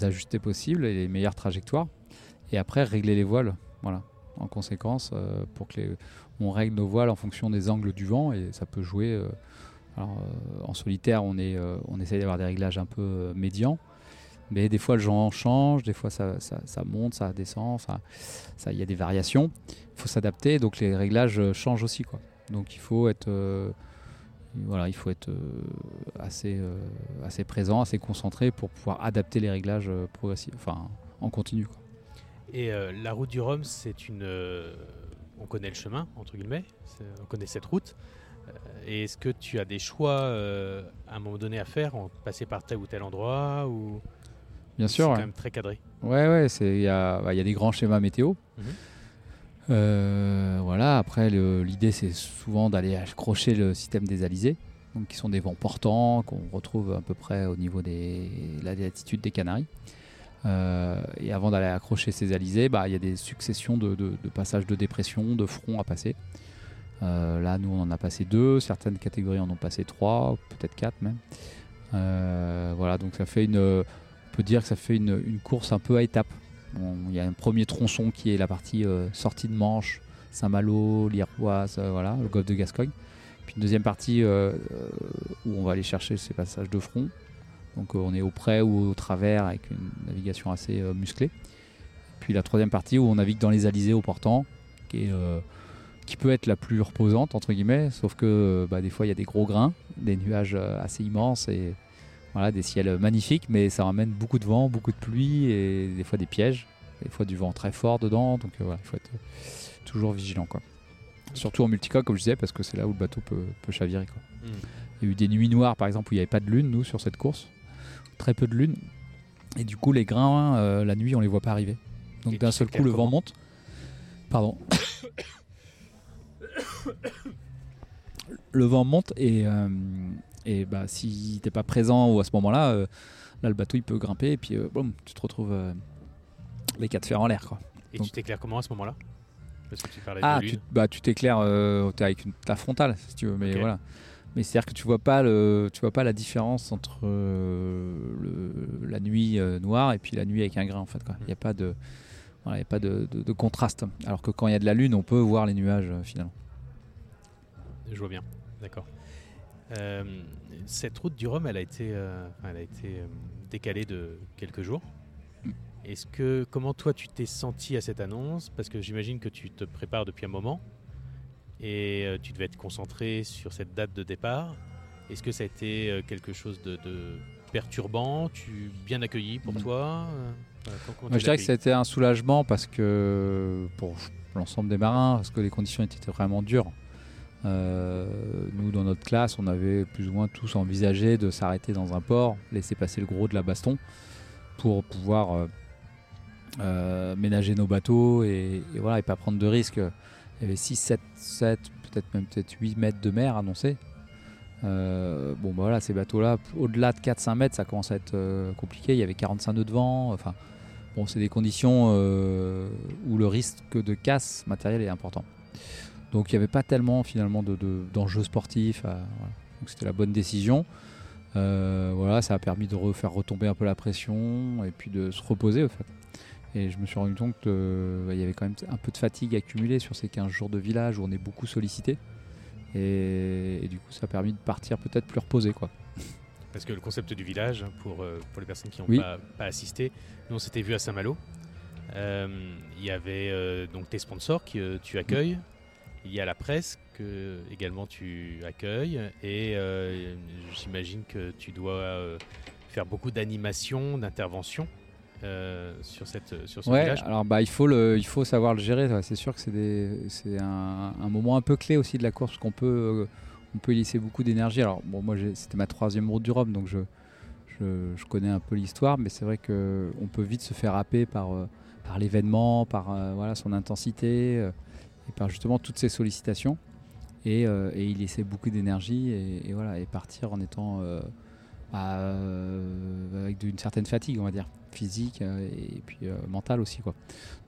ajusté 0.00 0.38
possible 0.38 0.84
et 0.84 0.94
les 0.94 1.08
meilleures 1.08 1.34
trajectoires. 1.34 1.86
Et 2.50 2.58
après 2.58 2.84
régler 2.84 3.14
les 3.14 3.24
voiles, 3.24 3.54
voilà. 3.82 4.02
En 4.38 4.46
conséquence, 4.46 5.12
pour 5.54 5.68
que 5.68 5.96
on 6.40 6.50
règle 6.50 6.76
nos 6.76 6.88
voiles 6.88 7.10
en 7.10 7.16
fonction 7.16 7.50
des 7.50 7.70
angles 7.70 7.92
du 7.92 8.06
vent 8.06 8.32
et 8.32 8.50
ça 8.52 8.66
peut 8.66 8.82
jouer 8.82 9.22
alors, 9.96 10.10
euh, 10.10 10.64
en 10.64 10.74
solitaire, 10.74 11.24
on, 11.24 11.36
est, 11.38 11.56
euh, 11.56 11.76
on 11.88 12.00
essaye 12.00 12.18
d'avoir 12.18 12.38
des 12.38 12.44
réglages 12.44 12.78
un 12.78 12.86
peu 12.86 13.02
euh, 13.02 13.34
médians. 13.34 13.78
Mais 14.50 14.68
des 14.68 14.78
fois, 14.78 14.96
le 14.96 15.02
genre 15.02 15.32
change, 15.32 15.82
des 15.82 15.92
fois, 15.92 16.10
ça, 16.10 16.36
monte, 16.84 17.14
ça 17.14 17.32
descend, 17.32 17.80
il 17.80 18.00
ça, 18.56 18.72
y 18.72 18.82
a 18.82 18.86
des 18.86 18.94
variations. 18.94 19.50
Il 19.68 20.00
faut 20.00 20.08
s'adapter, 20.08 20.58
donc 20.58 20.78
les 20.78 20.94
réglages 20.94 21.52
changent 21.52 21.82
aussi. 21.82 22.02
Quoi. 22.02 22.20
Donc, 22.50 22.74
il 22.74 22.78
faut 22.78 23.08
être, 23.08 23.30
voilà, 24.54 24.88
il 24.88 24.92
faut 24.92 25.10
être 25.10 25.30
assez, 26.18 26.60
assez 27.24 27.44
présent, 27.44 27.80
assez 27.80 27.98
concentré 27.98 28.50
pour 28.50 28.70
pouvoir 28.70 29.02
adapter 29.02 29.40
les 29.40 29.50
réglages 29.50 29.90
progressifs, 30.12 30.54
enfin, 30.54 30.88
en 31.20 31.30
continu. 31.30 31.66
Quoi. 31.66 31.76
Et 32.52 32.70
la 33.02 33.12
route 33.12 33.30
du 33.30 33.40
Rhum, 33.40 33.64
c'est 33.64 34.08
une. 34.08 34.26
on 35.40 35.46
connaît 35.46 35.70
le 35.70 35.74
chemin, 35.74 36.06
entre 36.16 36.36
guillemets, 36.36 36.64
on 37.20 37.24
connaît 37.24 37.46
cette 37.46 37.64
route. 37.66 37.96
Et 38.86 39.04
est-ce 39.04 39.16
que 39.16 39.28
tu 39.28 39.58
as 39.60 39.64
des 39.64 39.78
choix 39.78 40.20
euh, 40.20 40.82
à 41.06 41.16
un 41.16 41.18
moment 41.20 41.38
donné 41.38 41.58
à 41.58 41.64
faire, 41.64 41.94
en 41.94 42.10
passer 42.24 42.46
par 42.46 42.64
tel 42.64 42.78
ou 42.78 42.86
tel 42.86 43.02
endroit 43.02 43.66
ou 43.68 44.00
Bien 44.78 44.88
sûr. 44.88 45.06
C'est 45.06 45.10
quand 45.12 45.18
même 45.18 45.32
très 45.32 45.50
cadré? 45.50 45.78
Ouais, 46.02 46.26
ouais, 46.26 46.46
il 46.60 46.80
y 46.80 46.88
a, 46.88 47.20
bah, 47.20 47.34
y 47.34 47.40
a, 47.40 47.44
des 47.44 47.52
grands 47.52 47.72
schémas 47.72 48.00
météo. 48.00 48.34
Mhm. 48.58 48.64
Euh, 49.70 50.58
voilà, 50.62 50.98
après, 50.98 51.30
l'idée, 51.30 51.92
c'est 51.92 52.12
souvent 52.12 52.70
d'aller 52.70 52.96
accrocher 52.96 53.54
le 53.54 53.74
système 53.74 54.06
des 54.06 54.24
alizés, 54.24 54.56
donc 54.94 55.08
qui 55.08 55.16
sont 55.16 55.28
des 55.28 55.40
vents 55.40 55.54
portants 55.54 56.22
qu'on 56.22 56.42
retrouve 56.52 56.92
à 56.92 57.00
peu 57.00 57.14
près 57.14 57.46
au 57.46 57.56
niveau 57.56 57.82
de 57.82 58.64
la 58.64 58.74
latitude 58.74 59.20
des 59.20 59.30
Canaries. 59.30 59.66
Euh, 60.44 61.00
et 61.18 61.32
avant 61.32 61.52
d'aller 61.52 61.66
accrocher 61.66 62.10
ces 62.10 62.32
alizés, 62.32 62.68
bah, 62.68 62.88
il 62.88 62.92
y 62.92 62.96
a 62.96 62.98
des 62.98 63.14
successions 63.16 63.76
de, 63.76 63.96
passages 64.34 64.66
de 64.66 64.74
dépression, 64.74 65.36
de 65.36 65.46
fronts 65.46 65.78
à 65.78 65.84
passer. 65.84 66.16
Euh, 67.02 67.40
là, 67.40 67.58
nous, 67.58 67.70
on 67.70 67.82
en 67.82 67.90
a 67.90 67.98
passé 67.98 68.24
deux. 68.24 68.58
Certaines 68.58 68.98
catégories 68.98 69.38
en 69.38 69.48
ont 69.50 69.56
passé 69.56 69.84
trois, 69.84 70.36
peut-être 70.48 70.74
quatre 70.74 71.00
même. 71.00 71.16
Voilà, 71.92 72.98
donc 72.98 73.14
ça 73.14 73.26
fait 73.26 73.44
une. 73.44 73.58
On 73.58 74.36
peut 74.36 74.42
dire 74.42 74.62
que 74.62 74.68
ça 74.68 74.76
fait 74.76 74.96
une, 74.96 75.38
course 75.44 75.72
un 75.72 75.78
peu 75.78 75.96
à 75.96 76.02
étapes. 76.02 76.32
Il 76.76 77.14
y 77.14 77.20
a 77.20 77.24
un 77.24 77.32
premier 77.32 77.66
tronçon 77.66 78.10
qui 78.10 78.34
est 78.34 78.38
la 78.38 78.46
partie 78.46 78.84
euh, 78.84 79.08
sortie 79.12 79.48
de 79.48 79.54
Manche, 79.54 80.00
Saint-Malo, 80.30 81.08
l'Iroise, 81.08 81.78
voilà, 81.78 82.16
le 82.20 82.28
golfe 82.28 82.46
de 82.46 82.54
Gascogne. 82.54 82.90
Puis 83.46 83.56
une 83.56 83.62
deuxième 83.62 83.82
partie 83.82 84.24
où 84.24 85.50
on 85.58 85.62
va 85.64 85.72
aller 85.72 85.82
chercher 85.82 86.16
ces 86.16 86.32
passages 86.32 86.70
de 86.70 86.78
front. 86.78 87.08
Donc 87.76 87.94
on 87.94 88.14
est 88.14 88.22
au 88.22 88.30
près 88.30 88.60
ou 88.60 88.90
au 88.90 88.94
travers 88.94 89.44
avec 89.44 89.70
une 89.70 89.90
navigation 90.06 90.52
assez 90.52 90.80
musclée. 90.94 91.28
Puis 92.20 92.32
la 92.32 92.42
troisième 92.42 92.70
partie 92.70 92.98
où 92.98 93.04
on 93.04 93.16
navigue 93.16 93.38
dans 93.38 93.50
les 93.50 93.66
alizés 93.66 93.92
au 93.92 94.00
portant, 94.00 94.46
qui 94.88 96.16
peut 96.18 96.30
être 96.30 96.46
la 96.46 96.56
plus 96.56 96.80
reposante 96.80 97.34
entre 97.34 97.52
guillemets, 97.52 97.90
sauf 97.90 98.14
que 98.14 98.66
bah, 98.70 98.80
des 98.80 98.90
fois 98.90 99.04
il 99.04 99.08
y 99.10 99.12
a 99.12 99.16
des 99.16 99.24
gros 99.24 99.44
grains, 99.44 99.72
des 99.96 100.16
nuages 100.16 100.54
assez 100.54 101.04
immenses 101.04 101.48
voilà, 102.32 102.52
des 102.52 102.62
ciels 102.62 102.98
magnifiques, 102.98 103.48
mais 103.48 103.68
ça 103.70 103.84
ramène 103.84 104.10
beaucoup 104.10 104.38
de 104.38 104.44
vent, 104.44 104.68
beaucoup 104.68 104.92
de 104.92 104.96
pluie 104.96 105.50
et 105.50 105.88
des 105.88 106.04
fois 106.04 106.18
des 106.18 106.26
pièges, 106.26 106.66
des 107.02 107.10
fois 107.10 107.26
du 107.26 107.36
vent 107.36 107.52
très 107.52 107.72
fort 107.72 107.98
dedans, 107.98 108.38
donc 108.38 108.52
voilà, 108.58 108.78
il 108.82 108.86
faut 108.86 108.96
être 108.96 109.10
toujours 109.84 110.12
vigilant 110.12 110.46
quoi. 110.46 110.60
Surtout 111.34 111.62
en 111.64 111.68
multicoque, 111.68 112.04
comme 112.04 112.16
je 112.16 112.22
disais, 112.22 112.36
parce 112.36 112.52
que 112.52 112.62
c'est 112.62 112.76
là 112.76 112.86
où 112.86 112.92
le 112.92 112.98
bateau 112.98 113.20
peut, 113.20 113.46
chavirer. 113.70 114.06
Quoi. 114.06 114.22
Hmm. 114.42 114.52
Il 115.00 115.06
y 115.06 115.08
a 115.08 115.12
eu 115.12 115.14
des 115.14 115.28
nuits 115.28 115.48
noires, 115.48 115.76
par 115.76 115.88
exemple, 115.88 116.12
où 116.12 116.14
il 116.14 116.18
n'y 116.18 116.20
avait 116.20 116.26
pas 116.26 116.40
de 116.40 116.50
lune, 116.50 116.70
nous, 116.70 116.84
sur 116.84 117.00
cette 117.00 117.16
course. 117.16 117.48
Très 118.18 118.34
peu 118.34 118.46
de 118.46 118.54
lune. 118.54 118.76
Et 119.56 119.64
du 119.64 119.76
coup, 119.76 119.92
les 119.92 120.04
grains, 120.04 120.56
euh, 120.56 120.84
la 120.84 120.94
nuit, 120.94 121.16
on 121.16 121.20
les 121.20 121.28
voit 121.28 121.40
pas 121.40 121.52
arriver. 121.52 121.78
Donc 122.24 122.38
d'un 122.38 122.50
seul 122.50 122.70
coup, 122.70 122.82
le 122.82 122.90
vent 122.90 123.06
monte. 123.06 123.32
Pardon. 124.30 124.56
le 128.52 128.64
vent 128.64 128.84
monte 128.84 129.12
et, 129.16 129.46
euh, 129.46 129.68
et 130.46 130.64
bah, 130.64 130.86
si 130.86 131.40
t'es 131.42 131.50
pas 131.50 131.62
présent 131.62 132.12
ou 132.12 132.20
à 132.20 132.24
ce 132.24 132.30
moment-là, 132.34 132.70
euh, 132.70 132.86
là, 133.42 133.48
le 133.48 133.54
bateau, 133.54 133.76
il 133.76 133.82
peut 133.82 133.98
grimper 133.98 134.32
et 134.32 134.36
puis, 134.36 134.56
boum, 134.72 134.92
tu 135.04 135.14
te 135.14 135.20
retrouves 135.20 135.54
les 136.78 136.88
quatre 136.88 137.06
fers 137.06 137.20
en 137.20 137.26
l'air. 137.26 137.46
Quoi. 137.46 137.58
Et 137.92 137.98
tu 137.98 138.10
t'éclaires 138.10 138.38
comment 138.38 138.58
à 138.58 138.62
ce 138.62 138.70
moment-là? 138.70 138.94
Ah, 140.22 140.40
tu, 140.42 140.58
bah, 140.70 140.88
tu 140.88 141.00
t'éclaires 141.00 141.38
euh, 141.38 141.90
avec 142.00 142.24
ta 142.44 142.56
frontale, 142.56 142.94
si 143.08 143.14
tu 143.14 143.26
veux, 143.26 143.36
mais 143.36 143.58
voilà. 143.58 143.78
Mais 144.34 144.42
c'est-à-dire 144.42 144.66
que 144.66 144.72
tu 144.72 144.84
vois 144.84 144.98
pas 144.98 145.22
le, 145.22 145.68
tu 145.72 145.80
vois 145.80 145.90
pas 145.90 146.04
la 146.04 146.14
différence 146.14 146.72
entre 146.72 147.00
euh, 147.04 147.94
le, 148.20 148.88
la 148.88 148.98
nuit 148.98 149.38
euh, 149.38 149.58
noire 149.60 149.92
et 149.92 149.98
puis 149.98 150.16
la 150.16 150.24
nuit 150.24 150.40
avec 150.40 150.56
un 150.56 150.64
grain 150.64 150.78
en 150.78 150.86
fait. 150.86 151.02
Il 151.20 151.26
n'y 151.26 151.32
a 151.34 151.36
pas 151.36 151.52
de, 151.52 151.74
voilà, 152.44 152.58
y 152.58 152.62
a 152.62 152.66
pas 152.66 152.78
de, 152.78 153.06
de, 153.12 153.32
contraste. 153.32 153.84
Alors 154.06 154.22
que 154.22 154.30
quand 154.30 154.46
il 154.46 154.52
y 154.52 154.54
a 154.54 154.58
de 154.58 154.64
la 154.64 154.72
lune, 154.72 154.94
on 154.94 155.02
peut 155.02 155.18
voir 155.18 155.44
les 155.44 155.52
nuages 155.52 155.90
finalement. 156.02 156.32
Je 157.90 157.98
vois 157.98 158.08
bien, 158.08 158.22
d'accord. 158.62 158.86
Cette 160.66 160.98
route 160.98 161.14
du 161.14 161.26
Rhum, 161.26 161.46
elle 161.46 161.56
a 161.56 161.60
été, 161.60 161.88
elle 161.88 162.56
a 162.56 162.60
été 162.60 163.02
décalée 163.50 163.84
de 163.84 164.18
quelques 164.36 164.62
jours. 164.62 164.82
Est-ce 165.84 166.06
que 166.06 166.46
comment 166.50 166.74
toi 166.74 166.94
tu 166.94 167.08
t'es 167.08 167.26
senti 167.26 167.76
à 167.76 167.80
cette 167.80 168.00
annonce? 168.00 168.50
Parce 168.50 168.68
que 168.68 168.80
j'imagine 168.80 169.18
que 169.18 169.28
tu 169.28 169.50
te 169.50 169.64
prépares 169.64 170.04
depuis 170.04 170.24
un 170.24 170.28
moment 170.28 170.60
et 171.60 172.04
euh, 172.06 172.18
tu 172.20 172.32
devais 172.32 172.44
être 172.44 172.56
concentré 172.56 173.24
sur 173.24 173.52
cette 173.52 173.74
date 173.74 173.92
de 173.92 174.02
départ. 174.02 174.54
Est-ce 175.10 175.22
que 175.22 175.32
ça 175.32 175.44
a 175.44 175.46
été 175.46 175.90
euh, 175.90 176.02
quelque 176.06 176.32
chose 176.32 176.60
de, 176.62 176.78
perturbant? 177.52 178.28
Tu 178.28 178.70
bien 178.86 179.02
accueilli 179.02 179.40
pour 179.40 179.54
mm. 179.54 179.62
toi? 179.62 180.06
Euh, 180.68 180.72
Je 181.12 181.18
dirais 181.18 181.36
que 181.36 181.42
c'était 181.42 181.72
un 181.72 181.84
soulagement 181.84 182.44
parce 182.44 182.66
que 182.66 183.68
pour 183.76 183.96
l'ensemble 184.34 184.68
des 184.68 184.78
marins, 184.78 185.16
parce 185.16 185.30
que 185.30 185.40
les 185.40 185.50
conditions 185.50 185.82
étaient 185.82 186.10
vraiment 186.10 186.42
dures. 186.42 186.70
Nous, 187.44 188.70
dans 188.70 188.84
notre 188.84 189.04
classe, 189.04 189.38
on 189.38 189.46
avait 189.46 189.84
plus 189.84 190.08
ou 190.08 190.12
moins 190.12 190.28
tous 190.28 190.56
envisagé 190.56 191.18
de 191.18 191.30
s'arrêter 191.30 191.72
dans 191.72 191.94
un 191.94 192.00
port, 192.00 192.36
laisser 192.52 192.74
passer 192.74 193.00
le 193.00 193.06
gros 193.06 193.28
de 193.28 193.34
la 193.34 193.42
baston 193.42 193.78
pour 194.58 194.84
pouvoir 194.84 195.48
euh, 196.60 197.16
ménager 197.16 197.54
nos 197.54 197.66
bateaux 197.66 198.24
et, 198.24 198.62
voilà, 198.76 198.98
et 198.98 199.02
pas 199.02 199.16
prendre 199.16 199.38
de 199.38 199.46
risques. 199.46 199.78
Il 199.78 200.42
y 200.42 200.44
avait 200.44 200.56
6, 200.56 200.76
7, 200.76 201.00
7 201.14 201.58
peut-être 201.90 202.12
même 202.14 202.26
peut-être 202.26 202.52
8 202.60 202.76
mètres 202.76 203.00
de 203.00 203.10
mer 203.10 203.36
annoncés. 203.36 203.76
Euh, 204.64 205.34
bon, 205.38 205.50
bah 205.50 205.62
voilà, 205.62 205.80
ces 205.80 205.94
bateaux-là, 205.94 206.36
au-delà 206.56 206.92
de 206.92 207.00
4-5 207.00 207.34
mètres, 207.36 207.54
ça 207.54 207.64
commence 207.64 207.90
à 207.90 207.96
être 207.96 208.14
euh, 208.14 208.52
compliqué. 208.52 208.92
Il 208.92 208.98
y 208.98 209.02
avait 209.02 209.14
45 209.14 209.54
nœuds 209.54 209.64
de 209.64 209.72
vent. 209.72 210.12
Enfin, 210.12 210.34
bon, 210.94 211.06
c'est 211.06 211.20
des 211.20 211.30
conditions 211.30 211.88
où 211.90 213.16
le 213.16 213.26
risque 213.26 213.62
de 213.72 213.94
casse 213.94 214.44
matériel 214.46 214.82
est 214.82 214.88
important. 214.88 215.24
Donc, 216.12 216.30
il 216.30 216.34
n'y 216.34 216.38
avait 216.38 216.52
pas 216.52 216.62
tellement 216.62 217.02
finalement 217.02 217.42
d'enjeux 217.42 218.20
de, 218.20 218.24
sportifs. 218.24 218.82
Donc, 218.82 219.68
c'était 219.68 219.86
la 219.86 219.92
bonne 219.92 220.12
décision. 220.12 220.64
voilà, 221.34 222.22
ça 222.22 222.34
a 222.34 222.38
permis 222.38 222.68
de 222.68 222.76
refaire 222.76 223.12
retomber 223.12 223.48
un 223.48 223.54
peu 223.54 223.64
la 223.64 223.74
pression 223.74 224.64
et 224.64 224.70
puis 224.70 224.90
de 224.90 225.10
se 225.10 225.22
reposer, 225.22 225.62
au 225.62 225.68
fait. 225.68 225.84
Et 226.54 226.70
je 226.70 226.78
me 226.78 226.86
suis 226.86 226.98
rendu 226.98 227.14
compte 227.14 227.34
qu'il 227.40 228.04
bah, 228.06 228.14
y 228.14 228.22
avait 228.22 228.34
quand 228.34 228.44
même 228.44 228.54
un 228.68 228.76
peu 228.76 228.92
de 228.92 228.98
fatigue 228.98 229.34
accumulée 229.34 229.78
sur 229.78 229.96
ces 229.96 230.08
15 230.08 230.28
jours 230.28 230.50
de 230.50 230.58
village 230.58 230.98
où 230.98 231.04
on 231.04 231.10
est 231.10 231.18
beaucoup 231.18 231.46
sollicité. 231.46 231.96
Et, 232.74 233.66
du 233.70 233.78
coup, 233.78 233.90
ça 233.90 234.00
a 234.04 234.06
permis 234.06 234.32
de 234.32 234.38
partir 234.38 234.78
peut-être 234.78 235.06
plus 235.06 235.20
reposé. 235.20 235.52
Quoi. 235.52 235.70
Parce 236.52 236.64
que 236.64 236.72
le 236.72 236.80
concept 236.80 237.12
du 237.14 237.24
village, 237.24 237.64
pour, 237.82 238.02
euh, 238.02 238.20
pour 238.32 238.40
les 238.40 238.46
personnes 238.46 238.70
qui 238.70 238.82
n'ont 238.82 238.98
pas, 238.98 239.18
assisté, 239.44 239.92
nous 240.28 240.36
on 240.36 240.38
s'était 240.38 240.62
vu 240.62 240.74
à 240.74 240.78
Saint-Malo. 240.78 241.16
Euh, 241.94 242.54
il 242.78 242.84
y 242.84 242.90
avait 242.90 243.30
euh, 243.30 243.66
donc 243.66 243.88
tes 243.90 243.98
sponsors 243.98 244.44
que 244.44 244.78
tu 244.78 244.98
accueilles. 244.98 245.38
Il 246.04 246.12
y 246.12 246.20
a 246.20 246.24
la 246.24 246.34
presse 246.34 246.78
que 246.94 247.40
également 247.50 247.86
tu 247.86 248.40
accueilles. 248.44 249.00
Et 249.22 249.56
j'imagine 250.52 251.02
que 251.08 251.32
tu 251.38 251.52
dois 251.52 252.18
faire 252.68 252.86
beaucoup 252.86 253.10
d'animations, 253.10 253.98
d'interventions. 253.98 254.66
Euh, 255.24 255.72
sur, 255.82 256.08
cette, 256.08 256.48
sur 256.48 256.64
ce 256.64 256.70
ouais, 256.70 256.82
village 256.82 257.04
alors 257.04 257.24
bah, 257.24 257.40
il, 257.40 257.48
faut 257.48 257.68
le, 257.68 257.96
il 257.96 258.04
faut 258.04 258.24
savoir 258.24 258.54
le 258.54 258.60
gérer. 258.60 258.88
C'est 259.02 259.14
sûr 259.14 259.32
que 259.32 259.40
c'est 259.40 260.38
un, 260.40 260.94
un, 261.00 261.08
moment 261.08 261.36
un 261.36 261.42
peu 261.42 261.56
clé 261.56 261.76
aussi 261.76 261.96
de 261.96 262.02
la 262.02 262.10
course, 262.10 262.32
parce 262.32 262.40
qu'on 262.40 262.50
peut, 262.50 263.06
on 263.54 263.58
peut 263.58 263.72
y 263.72 263.76
laisser 263.76 264.00
beaucoup 264.00 264.24
d'énergie. 264.24 264.62
Alors, 264.62 264.82
bon, 264.84 265.00
moi, 265.00 265.14
c'était 265.34 265.56
ma 265.56 265.68
troisième 265.68 266.10
route 266.10 266.24
du 266.24 266.32
Rhum, 266.32 266.52
donc 266.52 266.66
je, 266.66 266.80
je, 267.46 267.92
je 267.94 268.04
connais 268.06 268.30
un 268.30 268.40
peu 268.40 268.56
l'histoire, 268.56 268.98
mais 268.98 269.10
c'est 269.10 269.24
vrai 269.24 269.38
qu'on 269.38 270.08
peut 270.12 270.22
vite 270.22 270.42
se 270.42 270.54
faire 270.54 270.74
happer 270.74 271.06
par, 271.06 271.32
euh, 271.32 271.48
par 271.84 272.00
l'événement, 272.00 272.66
par 272.66 272.90
euh, 272.90 273.12
voilà, 273.14 273.36
son 273.36 273.52
intensité, 273.52 274.50
et 275.08 275.12
par 275.12 275.28
justement 275.28 275.58
toutes 275.58 275.78
ces 275.78 275.88
sollicitations. 275.88 276.56
Et, 277.24 277.42
et 277.42 277.84
y 277.84 277.94
laisser 277.94 278.24
beaucoup 278.24 278.50
d'énergie 278.50 279.10
et, 279.10 279.52
voilà, 279.52 279.78
et 279.78 279.86
partir 279.86 280.32
en 280.32 280.40
étant 280.40 280.82
bah, 281.72 282.16
avec 283.14 283.42
une 283.44 283.58
certaine 283.58 283.86
fatigue, 283.86 284.18
on 284.18 284.24
va 284.24 284.32
dire 284.32 284.48
physique 284.72 285.22
euh, 285.22 285.48
et 285.48 285.82
puis 285.86 285.98
euh, 286.02 286.16
mental 286.28 286.60
aussi 286.60 286.82
quoi. 286.82 286.94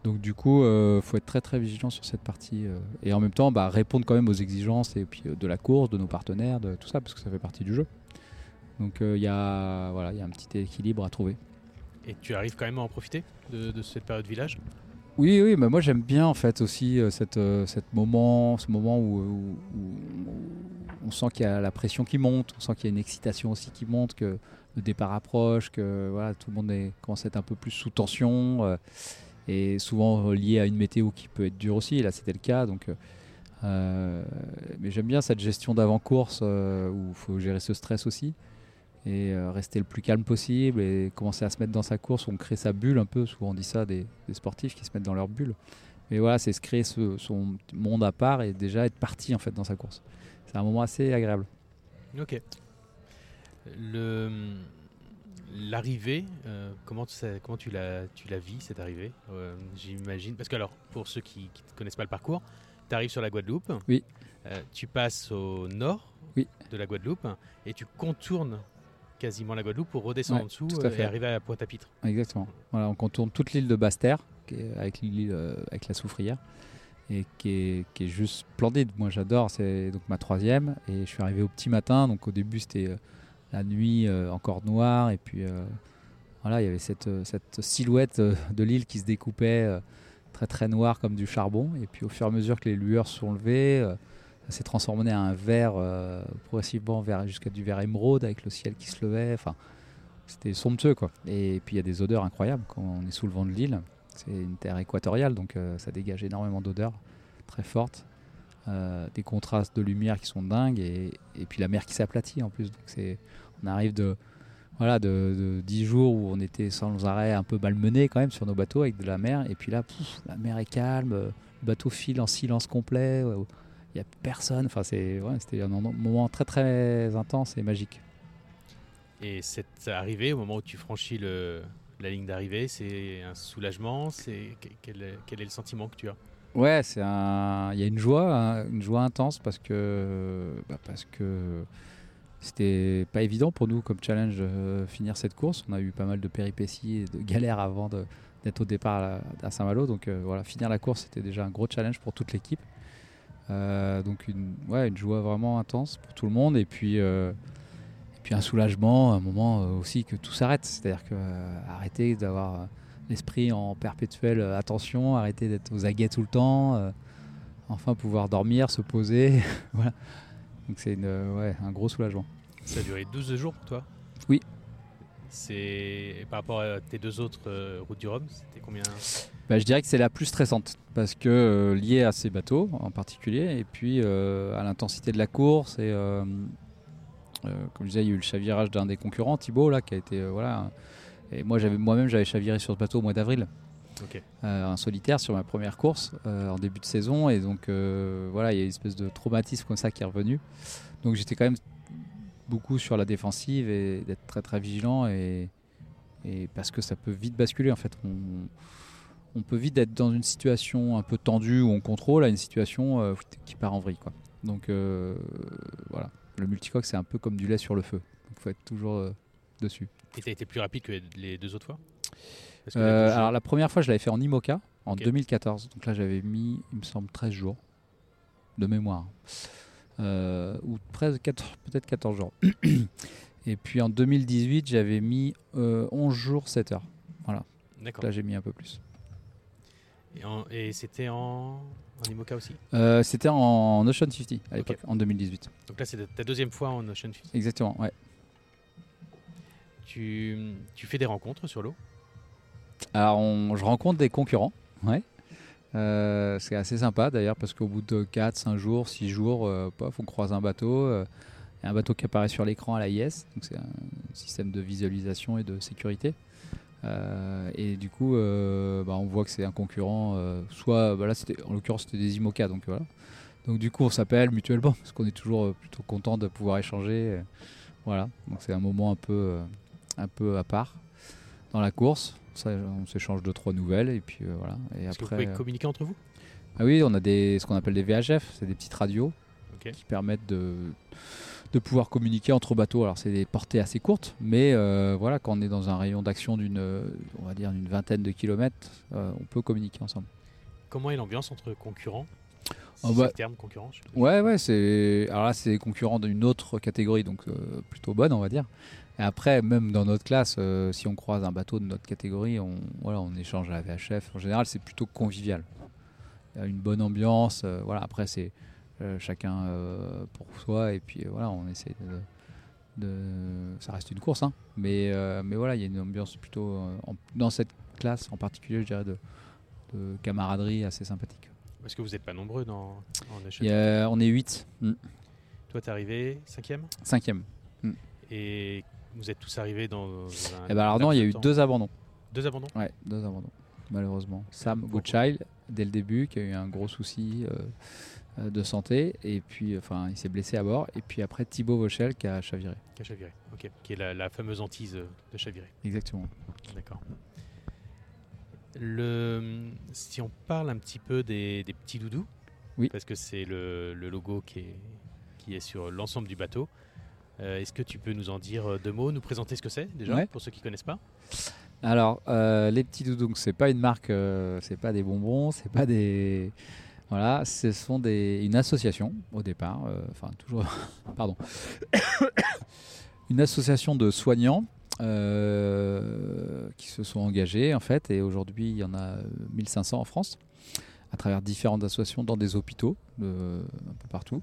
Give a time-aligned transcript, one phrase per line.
[0.05, 2.67] Donc du coup, euh, faut être très très vigilant sur cette partie
[3.03, 5.91] et en même temps bah, répondre quand même aux exigences et puis de la course,
[5.91, 7.87] de nos partenaires, de tout ça parce que ça fait partie du jeu.
[8.81, 11.37] Donc il y a voilà, il y a un petit équilibre à trouver.
[12.07, 14.59] Et tu arrives quand même à en profiter de, cette période village?
[15.19, 19.57] Oui, oui, mais moi j'aime bien en fait aussi cette, cette moment, ce moment où,
[21.07, 22.99] on sent qu'il y a la pression qui monte, on sent qu'il y a une
[22.99, 24.39] excitation aussi qui monte, que
[24.77, 27.91] le départ approche, que voilà, tout le monde commence à être un peu plus sous
[27.91, 28.77] tension euh,
[29.49, 31.99] et souvent lié à une météo qui peut être dure aussi.
[31.99, 32.67] Et là, c'était le cas.
[32.67, 32.87] Donc,
[33.63, 34.25] euh,
[34.81, 38.35] mais j'aime bien cette gestion d'avant-course euh, où il faut gérer ce stress aussi
[39.07, 42.27] et rester le plus calme possible et commencer à se mettre dans sa course.
[42.27, 43.27] On crée sa bulle un peu.
[43.27, 45.55] Souvent, on dit ça des, sportifs qui se mettent dans leur bulle.
[46.11, 49.53] Mais voilà, c'est se créer son monde à part et déjà être parti en fait
[49.53, 50.03] dans sa course.
[50.47, 51.45] C'est un moment assez agréable.
[52.19, 52.41] Ok
[53.79, 54.31] le
[55.55, 59.13] l'arrivée, euh, comment, tu, comment tu la, tu la vis cette arrivée?
[59.31, 60.35] Euh, J'imagine.
[60.35, 62.43] Parce que alors, pour ceux qui ne connaissent pas le parcours,
[62.89, 63.73] tu arrives sur la Guadeloupe.
[63.89, 64.03] Oui.
[64.47, 66.47] Euh, tu passes au nord oui.
[66.71, 67.27] de la Guadeloupe
[67.65, 68.59] et tu contournes
[69.19, 71.89] quasiment la Guadeloupe pour redescendre en dessous et arriver à Pointe-à-Pitre.
[72.05, 72.47] Exactement.
[72.73, 74.19] Voilà, on contourne toute l'île de Basse-Terre
[74.77, 76.37] avec, avec la soufrière
[77.11, 78.91] et qui est, qui est juste splendide.
[78.97, 82.09] Moi j'adore, c'est donc ma troisième et je suis arrivé au petit matin.
[82.09, 82.97] Donc au début c'était
[83.55, 85.65] la nuit euh, encore noire et puis euh,
[86.43, 89.81] voilà il y avait cette, euh, cette silhouette de l'île qui se découpait
[90.33, 92.75] très très noire comme du charbon et puis au fur et à mesure que les
[92.75, 93.89] lueurs sont levées
[94.49, 95.75] s'est transformé en un vert
[96.47, 99.55] progressivement vers jusqu'à du vert émeraude avec le ciel qui se levait enfin
[100.27, 103.27] c'était somptueux quoi et puis il y a des odeurs incroyables quand on est sous
[103.27, 103.81] le vent de l'île
[104.15, 106.93] c'est une terre équatoriale donc ça dégage énormément d'odeurs
[107.47, 108.05] très fortes
[109.15, 111.13] des contrastes de lumière qui sont dingues et,
[111.49, 112.71] puis la mer qui s'aplatit en plus.
[112.71, 113.19] Donc c'est,
[113.63, 114.17] on arrive de,
[114.79, 118.47] voilà, de, 10 jours où on était sans arrêt un peu malmené quand même sur
[118.47, 119.49] nos bateaux avec de la mer.
[119.51, 119.83] Et puis là,
[120.27, 121.33] la mer est calme, le
[121.63, 123.23] bateau file en silence complet,
[123.95, 124.67] il n'y a personne.
[124.67, 128.01] Enfin, c'est, c'était un moment très très intense et magique.
[129.23, 131.63] Et cette arrivée, au moment où tu franchis le,
[132.01, 136.17] la ligne d'arrivée, c'est un soulagement c'est, quel, est le sentiment que tu as?
[136.55, 141.05] Ouais, c'est un, il y a une joie, une joie intense parce que, bah, parce
[141.05, 141.65] que
[142.41, 145.65] c'était pas évident pour nous comme challenge de finir cette course.
[145.69, 149.51] On a eu pas mal de péripéties et de galères avant d'être au départ à,
[149.51, 149.87] Saint-Malo.
[149.87, 152.61] Donc euh, voilà, finir la course, c'était déjà un gros challenge pour toute l'équipe.
[153.51, 156.57] Euh, donc une, ouais, une joie vraiment intense pour tout le monde.
[156.57, 160.65] Et puis, euh, et puis un soulagement, un moment aussi que tout s'arrête.
[160.65, 161.15] C'est-à-dire que
[161.69, 162.69] arrêter d'avoir
[163.11, 166.93] l'esprit en perpétuelle attention, arrêter d'être aux aguets tout le temps,
[167.69, 169.43] enfin pouvoir dormir, se poser.
[169.75, 169.93] voilà.
[170.69, 172.25] Donc c'est ouais, un gros soulagement.
[172.65, 173.85] Ça a duré 12 jours pour toi?
[174.31, 174.41] Oui.
[175.35, 178.85] C'est par rapport à tes deux autres euh, routes du Rhum, c'était combien?
[179.49, 182.71] Bah, Je dirais que c'est la plus stressante parce que euh, liée à ces bateaux
[182.73, 185.93] en particulier et puis euh, à l'intensité de la course et
[187.43, 189.95] comme je disais, il y a eu le chavirage d'un des concurrents, Thibaut là, qui
[189.95, 190.71] a été voilà.
[191.33, 193.49] Et moi j'avais moi-même j'avais chaviré sur ce bateau au mois d'avril.
[194.45, 198.61] un solitaire sur ma première course en début de saison et donc voilà il y
[198.61, 200.39] a une espèce de traumatisme comme ça qui est revenu
[201.03, 201.57] donc j'étais quand même
[202.49, 205.49] beaucoup sur la défensive et d'être très très vigilant et,
[206.25, 207.97] et, parce que ça peut vite basculer en fait.
[208.05, 208.49] On,
[209.37, 212.37] on peut vite être dans une situation un peu tendue où on contrôle à une
[212.37, 214.13] situation euh, qui part en vrille quoi.
[214.45, 215.15] Donc euh,
[215.91, 218.01] voilà, le multicoque c'est un peu comme du lait sur le feu.
[218.31, 219.15] Il faut être toujours euh,
[219.61, 219.89] dessus.
[220.17, 221.79] Et tu as été plus rapide que les deux autres fois?
[222.75, 225.69] Alors la première fois je l'avais fait en IMOCA en 2014.
[225.71, 227.57] Donc là j'avais mis, il me semble, 13 jours
[228.59, 229.07] de mémoire.
[230.01, 232.33] Euh, ou presque peut-être 14 jours.
[233.47, 236.83] Et puis en 2018, j'avais mis 11 euh, jours, 7 heures.
[237.25, 237.45] Voilà.
[238.03, 238.81] Là, j'ai mis un peu plus.
[240.51, 241.61] Et, c'était en,
[241.99, 242.55] en IMOCA aussi?
[242.73, 245.51] Euh, C'était en Ocean 50 à l'époque, en 2018.
[245.67, 247.93] Donc là, c'est ta deuxième fois en Ocean 50 Exactement, ouais.
[249.87, 251.75] Tu, tu fais des rencontres sur l'eau?
[252.95, 253.21] Alors,
[253.57, 255.03] je rencontre des concurrents, ouais.
[255.75, 259.71] Euh, c'est assez sympa d'ailleurs parce qu'au bout de 4, 5 jours, 6 jours, euh,
[259.81, 260.87] on croise un bateau.
[260.87, 261.05] Euh,
[261.67, 263.11] un bateau qui apparaît sur l'écran à la donc
[263.41, 263.65] c'est un
[264.13, 266.13] système de visualisation et de sécurité.
[267.57, 270.15] et du coup, bah, on voit que c'est un concurrent,
[270.51, 271.07] soit, bah
[271.47, 272.83] en l'occurrence, c'était des IMOCA, donc voilà.
[273.47, 277.23] Donc du coup, on s'appelle mutuellement parce qu'on est toujours plutôt content de pouvoir échanger.
[277.87, 279.39] voilà, donc c'est un moment un peu,
[279.97, 280.75] un peu à part
[281.55, 282.15] dans la course
[282.47, 284.57] on s'échange deux trois nouvelles et puis euh, voilà.
[284.79, 285.95] Et Est-ce que vous pouvez euh, communiquer entre vous?
[286.59, 289.13] Ah oui, on a des ce qu'on appelle des VHF, c'est des petites radios
[289.61, 290.55] qui permettent de
[291.53, 292.83] de pouvoir communiquer entre bateaux.
[292.83, 296.03] Alors c'est des portées assez courtes, mais euh, voilà, quand on est dans un rayon
[296.03, 296.61] d'action d'une,
[297.23, 300.07] on va dire d'une vingtaine de kilomètres, on peut communiquer ensemble.
[300.69, 302.07] Comment est l'ambiance entre concurrents?
[302.83, 307.25] Oh bah, terme concurrent Ouais, ouais, c'est alors là c'est concurrent d'une autre catégorie, donc
[307.71, 308.45] plutôt bonne, on va dire.
[308.99, 312.39] Et après, même dans notre classe, euh, si on croise un bateau de notre catégorie,
[312.39, 314.15] on, voilà, on échange à la VHF.
[314.15, 315.43] En général, c'est plutôt convivial.
[316.37, 317.43] Il y a une bonne ambiance.
[317.45, 318.31] Euh, voilà, après, c'est
[318.81, 319.49] euh, chacun
[320.13, 320.75] pour soi.
[320.75, 321.75] Et puis voilà, on essaie
[322.77, 323.57] de.
[323.59, 324.33] ça reste une course, hein.
[324.57, 324.93] mais,
[325.25, 326.71] mais voilà, il y a une ambiance plutôt.
[327.17, 328.97] dans cette classe en particulier, je dirais, de,
[330.03, 331.29] camaraderie assez sympathique.
[331.67, 334.47] Est-ce que vous n'êtes pas nombreux dans, en On est 8.
[334.61, 334.73] Mm.
[335.49, 337.23] Toi, t'es arrivé 5 Cinquième.
[337.63, 337.73] Mm.
[338.11, 338.65] Et
[338.97, 340.47] vous êtes tous arrivés dans un.
[340.49, 341.69] Eh ben alors non, il y a eu deux abandons.
[342.13, 342.47] Deux abandons?
[342.55, 343.31] Ouais, deux abandons,
[343.71, 344.25] malheureusement.
[344.31, 347.39] Sam Goodchild, dès le début, qui a eu un gros souci euh,
[348.21, 351.57] euh, de santé, et puis, enfin, il s'est blessé à bord, et puis après Thibaut
[351.57, 352.55] Vauchel qui a chaviré.
[352.77, 353.51] Qui a chaviré, ok.
[353.63, 355.49] Qui est la, fameuse hantise de chaviré.
[355.65, 356.07] Exactement.
[356.55, 356.81] D'accord.
[358.61, 362.07] Le, si on parle un petit peu des, petits doudous,
[362.59, 362.69] oui.
[362.69, 364.57] parce que c'est le, le, logo qui est,
[365.19, 366.49] qui est sur l'ensemble du bateau.
[367.21, 369.49] Euh, est-ce que tu peux nous en dire euh, deux mots, nous présenter ce que
[369.49, 370.79] c'est déjà pour ceux qui connaissent pas?
[371.63, 373.93] Alors, euh, les petits doudous, c'est pas une marque,
[374.41, 376.33] c'est pas des bonbons, c'est pas des
[376.91, 380.45] voilà, ce sont des, une association au départ, enfin toujours,
[380.97, 381.17] pardon,
[383.11, 384.45] une association de soignants
[384.79, 388.97] qui se sont engagés en fait, et aujourd'hui il y en a
[389.33, 390.19] 1500 en France,
[390.93, 394.21] à travers différentes associations dans des hôpitaux un peu partout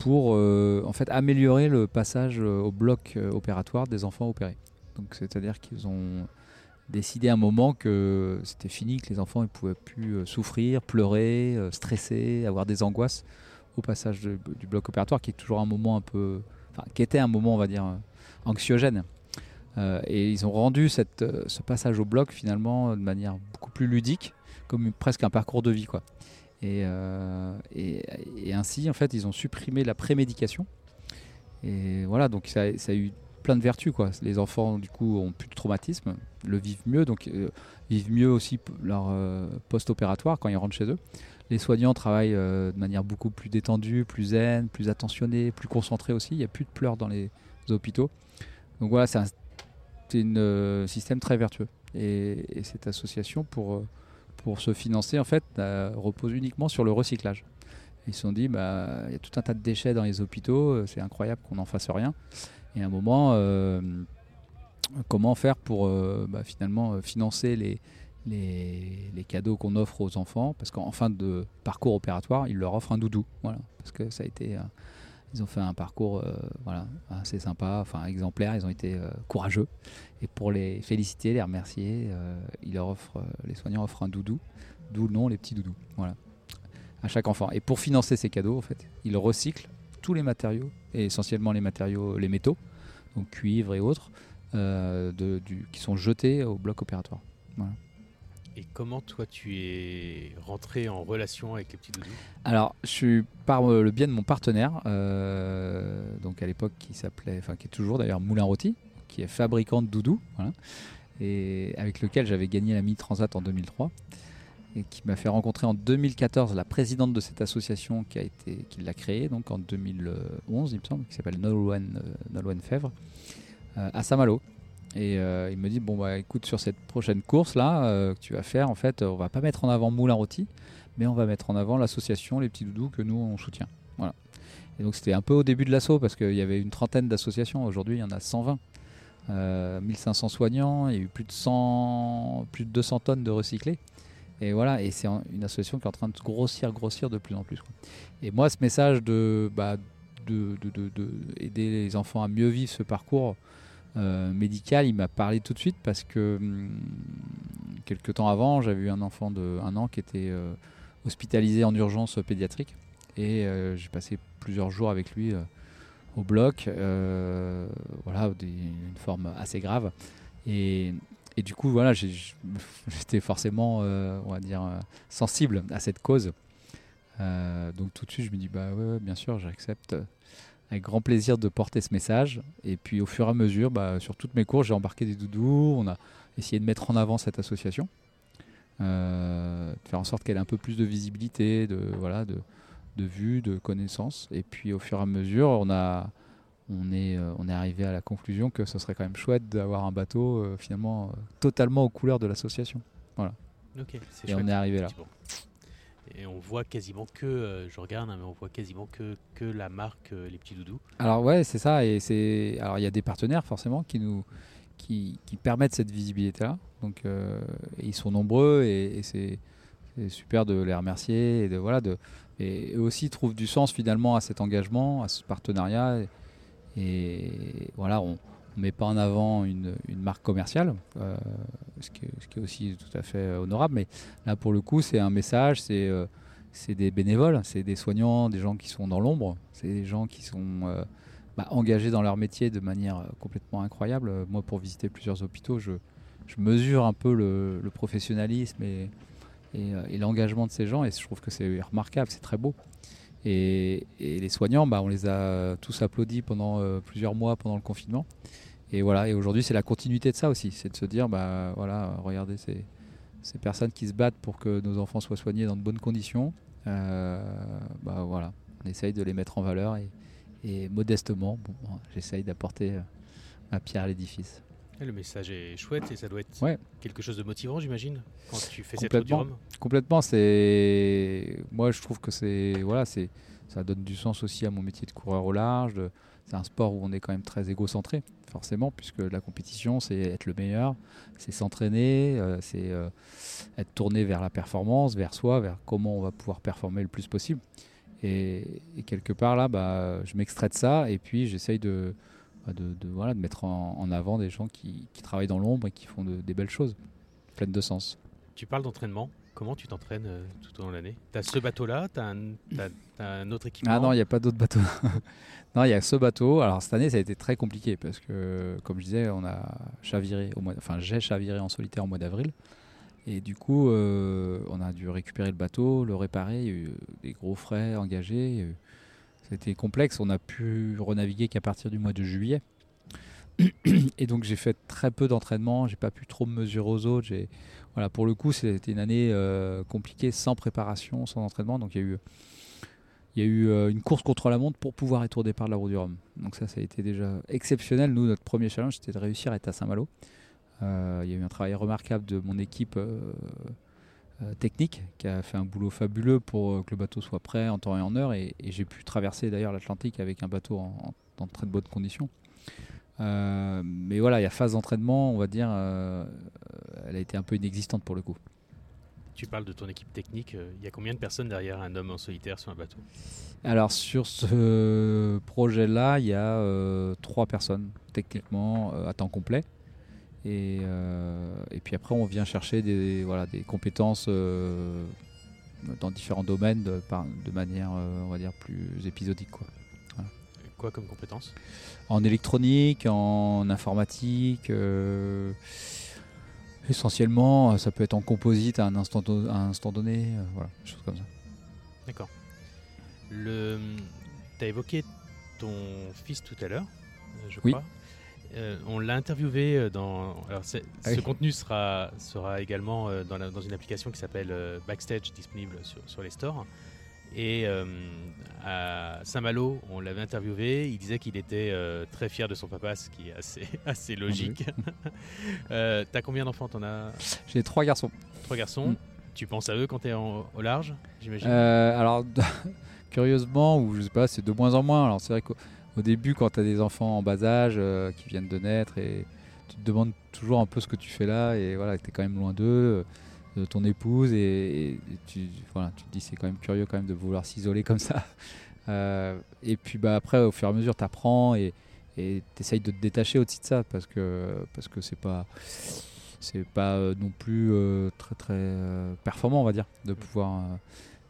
[0.00, 4.56] pour euh, en fait améliorer le passage euh, au bloc euh, opératoire des enfants opérés.
[4.96, 6.26] Donc c'est-à-dire qu'ils ont
[6.88, 11.56] décidé à un moment que c'était fini, que les enfants ne pouvaient plus souffrir, pleurer,
[11.70, 13.24] stresser, avoir des angoisses
[13.76, 16.40] au passage du bloc opératoire, qui est toujours un moment un peu,
[16.72, 17.84] enfin, qui était un moment, on va dire,
[18.44, 19.04] anxiogène.
[19.78, 24.34] et ils ont rendu ce passage au bloc finalement de manière beaucoup plus ludique,
[24.66, 26.02] comme presque un parcours de vie, quoi.
[26.62, 26.84] Et,
[27.74, 30.66] et, ainsi, en fait, ils ont supprimé la prémédication.
[31.62, 33.92] Et voilà, donc ça, a eu plein de vertus.
[34.22, 36.14] Les enfants, du coup, ont plus de traumatisme,
[36.46, 37.50] le vivent mieux, donc euh,
[37.88, 40.98] vivent mieux aussi leur euh, post-opératoire quand ils rentrent chez eux.
[41.50, 46.12] Les soignants travaillent euh, de manière beaucoup plus détendue, plus zen, plus attentionnée, plus concentrée
[46.12, 46.34] aussi.
[46.34, 47.30] Il n'y a plus de pleurs dans les
[47.68, 48.10] hôpitaux.
[48.80, 51.68] Donc voilà, c'est un système très vertueux.
[51.94, 53.82] Et, cette association, pour,
[54.42, 57.44] pour se financer, en fait, repose uniquement sur le recyclage.
[58.06, 60.20] Ils se sont dit, bah, il y a tout un tas de déchets dans les
[60.20, 62.14] hôpitaux, c'est incroyable qu'on n'en fasse rien.
[62.76, 63.80] Et à un moment, euh,
[65.08, 67.80] comment faire pour euh, bah, finalement euh, financer les,
[68.26, 70.54] les, cadeaux qu'on offre aux enfants?
[70.58, 73.24] Parce qu'en fin de parcours opératoire, ils leur offrent un doudou.
[73.42, 74.56] Voilà, parce que ça a été
[75.34, 76.24] ils ont fait un parcours
[76.64, 79.68] voilà, assez sympa, enfin exemplaire, ils ont été courageux.
[80.22, 82.10] Et pour les féliciter, les remercier,
[82.62, 84.38] ils leur offrent, les soignants offrent un doudou,
[84.90, 85.74] d'où le nom les petits doudous.
[85.96, 86.16] Voilà,
[87.02, 87.50] à chaque enfant.
[87.50, 89.68] Et pour financer ces cadeaux, en fait, ils recyclent
[90.02, 92.56] tous les matériaux, et essentiellement les matériaux, les métaux,
[93.16, 94.10] donc cuivre et autres,
[94.54, 97.20] euh, de, du, qui sont jetés au bloc opératoire.
[98.56, 102.10] Et comment toi tu es rentré en relation avec les petits doudous?
[102.44, 106.94] Alors, je suis par euh, le biais de mon partenaire, euh, donc à l'époque qui
[106.94, 108.74] s'appelait, enfin qui est toujours d'ailleurs Moulin Rôti,
[109.08, 110.20] qui est fabricant de doudous,
[111.20, 113.90] et avec lequel j'avais gagné la Mi Transat en 2003
[114.76, 118.30] et qui m'a fait rencontrer en 2014 la présidente de cette association qui
[118.68, 122.00] qui l'a créée donc en 2011 il me semble qui s'appelle Nolwenn
[122.36, 122.92] euh, Fèvre
[123.74, 124.40] à Saint-Malo
[124.96, 128.32] et euh, il me dit bon bah écoute sur cette prochaine course là que tu
[128.32, 130.46] vas faire en fait on va pas mettre en avant Moulin Rôti
[130.98, 134.14] mais on va mettre en avant l'association les petits doudous que nous on soutient voilà
[134.78, 137.08] et donc c'était un peu au début de l'assaut parce qu'il y avait une trentaine
[137.08, 138.58] d'associations aujourd'hui il y en a 120
[139.28, 143.78] 1500 soignants, il y a eu plus de 100, plus de 200 tonnes de recyclés.
[144.40, 147.34] Et voilà, et c'est une association qui est en train de grossir, grossir de plus
[147.34, 147.58] en plus.
[148.22, 149.76] Et moi, ce message de, bah,
[150.26, 150.56] de,
[151.36, 153.36] aider les enfants à mieux vivre ce parcours
[153.96, 156.70] euh, médical, il m'a parlé tout de suite parce que hum,
[157.84, 160.52] quelques temps avant, j'avais eu un enfant de un an qui était euh,
[161.06, 162.74] hospitalisé en urgence pédiatrique
[163.16, 165.34] et euh, j'ai passé plusieurs jours avec lui
[166.16, 166.68] au bloc,
[168.04, 169.92] voilà, une forme assez grave.
[170.46, 170.94] Et,
[171.36, 171.92] et du coup, voilà,
[172.88, 174.62] j'étais forcément, on va dire,
[175.08, 176.32] sensible à cette cause.
[177.18, 179.94] Donc tout de suite, je me dis, bah ouais, bien sûr, j'accepte
[180.70, 182.40] avec grand plaisir de porter ce message.
[182.64, 185.14] Et puis au fur et à mesure, bah, sur toutes mes cours, j'ai embarqué des
[185.14, 185.74] doudous.
[185.78, 185.96] On a
[186.38, 187.88] essayé de mettre en avant cette association,
[188.78, 192.36] de faire en sorte qu'elle ait un peu plus de visibilité, de voilà, de,
[192.96, 194.28] de vue, de connaissance.
[194.30, 196.08] Et puis au fur et à mesure, on a
[196.70, 199.48] on est, euh, on est arrivé à la conclusion que ce serait quand même chouette
[199.48, 202.80] d'avoir un bateau euh, finalement euh, totalement aux couleurs de l'association.
[203.16, 203.32] Voilà.
[204.26, 204.88] et on est arrivé là.
[206.16, 209.68] Et on voit quasiment que, je regarde, hein, mais on voit quasiment que, que la
[209.68, 210.80] marque Les Petits Doudous.
[210.98, 211.84] Alors ouais, c'est ça.
[211.84, 214.24] Et c'est, alors il y a des partenaires forcément qui nous,
[214.76, 216.58] qui, qui permettent cette visibilité-là.
[216.82, 217.02] Donc
[217.82, 219.38] ils sont nombreux et, c'est,
[220.08, 221.98] super de les remercier et de voilà de
[222.38, 225.98] et aussi trouvent du sens finalement à cet engagement, à ce partenariat.
[226.76, 227.32] Et
[227.76, 228.18] voilà, on
[228.60, 231.16] met pas en avant une, marque commerciale, euh,
[231.80, 233.74] ce, qui est, aussi tout à fait honorable.
[233.74, 233.86] Mais
[234.26, 236.06] là, pour le coup, c'est un message, c'est euh,
[236.68, 240.22] des bénévoles, c'est des soignants, des gens qui sont dans l'ombre, c'est des gens qui
[240.22, 240.84] sont euh,
[241.36, 244.12] bah, engagés dans leur métier de manière complètement incroyable.
[244.28, 245.72] Moi, pour visiter plusieurs hôpitaux, je,
[246.38, 248.88] mesure un peu le, professionnalisme et,
[249.98, 252.54] l'engagement de ces gens et je trouve que c'est remarquable, c'est très beau.
[253.24, 257.62] Et, les soignants, bah, on les a tous applaudis pendant euh, plusieurs mois pendant le
[257.62, 258.06] confinement.
[258.72, 261.52] Et voilà, et aujourd'hui c'est la continuité de ça aussi, c'est de se dire, bah
[261.56, 262.64] voilà, regardez ces,
[263.22, 266.32] ces, personnes qui se battent pour que nos enfants soient soignés dans de bonnes conditions.
[266.66, 267.20] Euh,
[267.82, 268.32] bah voilà,
[268.64, 269.76] on essaye de les mettre en valeur
[270.44, 271.54] et, modestement, bon,
[271.94, 272.80] j'essaye d'apporter euh,
[273.50, 274.42] ma pierre à l'édifice.
[274.78, 278.62] Le message est chouette et ça doit être quelque chose de motivant, j'imagine, quand tu
[278.62, 279.36] fais cette route du Rhum.
[279.58, 280.00] Complètement.
[280.00, 283.10] C'est moi, je trouve que c'est voilà, c'est
[283.48, 285.78] ça donne du sens aussi à mon métier de coureur au large.
[286.30, 289.98] C'est un sport où on est quand même très égocentré, forcément, puisque la compétition, c'est
[289.98, 290.76] être le meilleur,
[291.18, 292.88] c'est s'entraîner, euh, c'est euh,
[293.58, 297.08] être tourné vers la performance, vers soi, vers comment on va pouvoir performer le plus
[297.08, 297.40] possible.
[298.04, 301.96] Et, quelque part là, bah, je m'extrais de ça et puis j'essaye de
[302.46, 305.86] bah, de, voilà, de mettre en, avant des gens qui, travaillent dans l'ombre et qui
[305.86, 306.76] font des belles choses,
[307.34, 307.98] pleines de sens.
[308.36, 309.10] Tu parles d'entraînement.
[309.40, 310.06] Comment tu t'entraînes
[310.42, 310.94] tout au long de l'année?
[311.12, 312.14] Tu as ce bateau-là, tu as,
[312.98, 313.72] un autre équipement?
[313.74, 314.60] Ah non, il n'y a pas d'autre bateau.
[315.56, 316.42] non, il y a ce bateau.
[316.42, 319.38] Alors cette année, ça a été très compliqué parce que, comme je disais, on a
[319.80, 322.32] chaviré au mois, enfin j'ai chaviré en solitaire au mois d'avril.
[323.06, 326.42] Et du coup, on a dû récupérer le bateau, le réparer.
[326.42, 326.70] Il y a eu
[327.02, 328.46] des gros frais engagés.
[329.30, 330.00] C'était complexe.
[330.00, 332.42] On a pu renaviguer qu'à partir du mois de juillet.
[333.98, 337.08] Et donc j'ai fait très peu d'entraînement, j'ai pas pu trop me mesurer aux autres.
[337.74, 341.58] Voilà, pour le coup, c'était une année euh, compliquée, sans préparation, sans entraînement.
[341.58, 341.98] Donc il y a eu,
[343.16, 345.52] y a eu euh, une course contre la montre pour pouvoir être au départ de
[345.52, 345.96] la route du Rhum.
[346.16, 347.92] Donc ça, ça a été déjà exceptionnel.
[347.92, 349.88] Nous, notre premier challenge, c'était de réussir à être à Saint-Malo.
[350.62, 352.78] Euh, il y a eu un travail remarquable de mon équipe
[354.38, 357.78] technique qui a fait un boulot fabuleux pour que le bateau soit prêt en temps
[357.78, 358.12] et en heure.
[358.12, 362.10] Et, j'ai pu traverser d'ailleurs l'Atlantique avec un bateau en, en, très de bonnes conditions.
[363.00, 366.04] Euh, mais voilà, il y a phase d'entraînement, on va dire, euh,
[366.86, 368.16] elle a été un peu inexistante pour le coup.
[369.14, 370.34] Tu parles de ton équipe technique.
[370.34, 372.78] Euh, il y a combien de personnes derrière un homme en solitaire sur un bateau?
[373.42, 379.44] Alors sur ce projet-là, il y a trois personnes techniquement à temps complet.
[380.26, 380.56] Et,
[381.50, 384.10] et, puis après, on vient chercher des, voilà, des compétences
[385.80, 386.82] dans différents domaines de,
[387.24, 389.30] de manière, on va dire, plus épisodique.
[389.30, 389.46] Quoi
[390.60, 391.34] quoi comme compétences
[391.88, 394.50] En électronique, en informatique.
[394.50, 395.32] Euh,
[396.68, 400.70] essentiellement, ça peut être en composite à un instant, un instant donné, euh, voilà, des
[400.70, 401.02] choses comme ça.
[401.86, 402.08] D'accord.
[403.10, 403.58] Le,
[404.38, 404.84] tu as évoqué
[405.38, 405.52] ton
[406.04, 406.66] fils tout à l'heure,
[407.24, 407.62] euh, je crois.
[408.68, 410.24] on l'a interviewé dans.
[410.28, 410.42] Alors,
[410.84, 415.80] ah ce contenu sera, sera également dans, dans une application qui s'appelle Backstage, disponible sur,
[415.86, 416.46] sur les stores.
[417.14, 417.64] Et euh,
[418.44, 420.68] à Saint-Malo, on l'avait interviewé.
[420.68, 423.96] Il disait qu'il était euh, très fier de son papa, ce qui est assez, assez
[423.96, 424.44] logique.
[425.50, 426.92] euh, T'as combien d'enfants T'en as?
[427.28, 427.90] J'ai trois garçons.
[428.24, 428.70] Trois garçons.
[428.70, 428.76] Mm.
[429.14, 431.28] Tu penses à eux quand tu es au large, j'imagine?
[431.28, 432.04] Euh, Alors,
[432.90, 434.86] curieusement, ou je sais pas, c'est de moins en moins.
[434.86, 435.34] Alors, c'est vrai qu'au
[435.82, 437.60] début, quand tu as des enfants en bas âge
[437.96, 439.04] qui viennent de naître et
[439.48, 441.90] tu te demandes toujours un peu ce que tu fais là et voilà, tu es
[441.90, 442.84] quand même loin d'eux
[443.36, 446.86] de ton épouse et, tu, voilà, tu te dis c'est quand même curieux quand même
[446.86, 448.04] de vouloir s'isoler comme ça.
[448.68, 451.52] Euh, et puis bah, après, au fur et à mesure, tu apprends et
[451.96, 455.26] tu essayes de te détacher aussi de ça parce que parce que c'est pas
[456.20, 458.54] c'est pas euh, non plus euh, très très
[459.02, 460.44] performant on va dire de pouvoir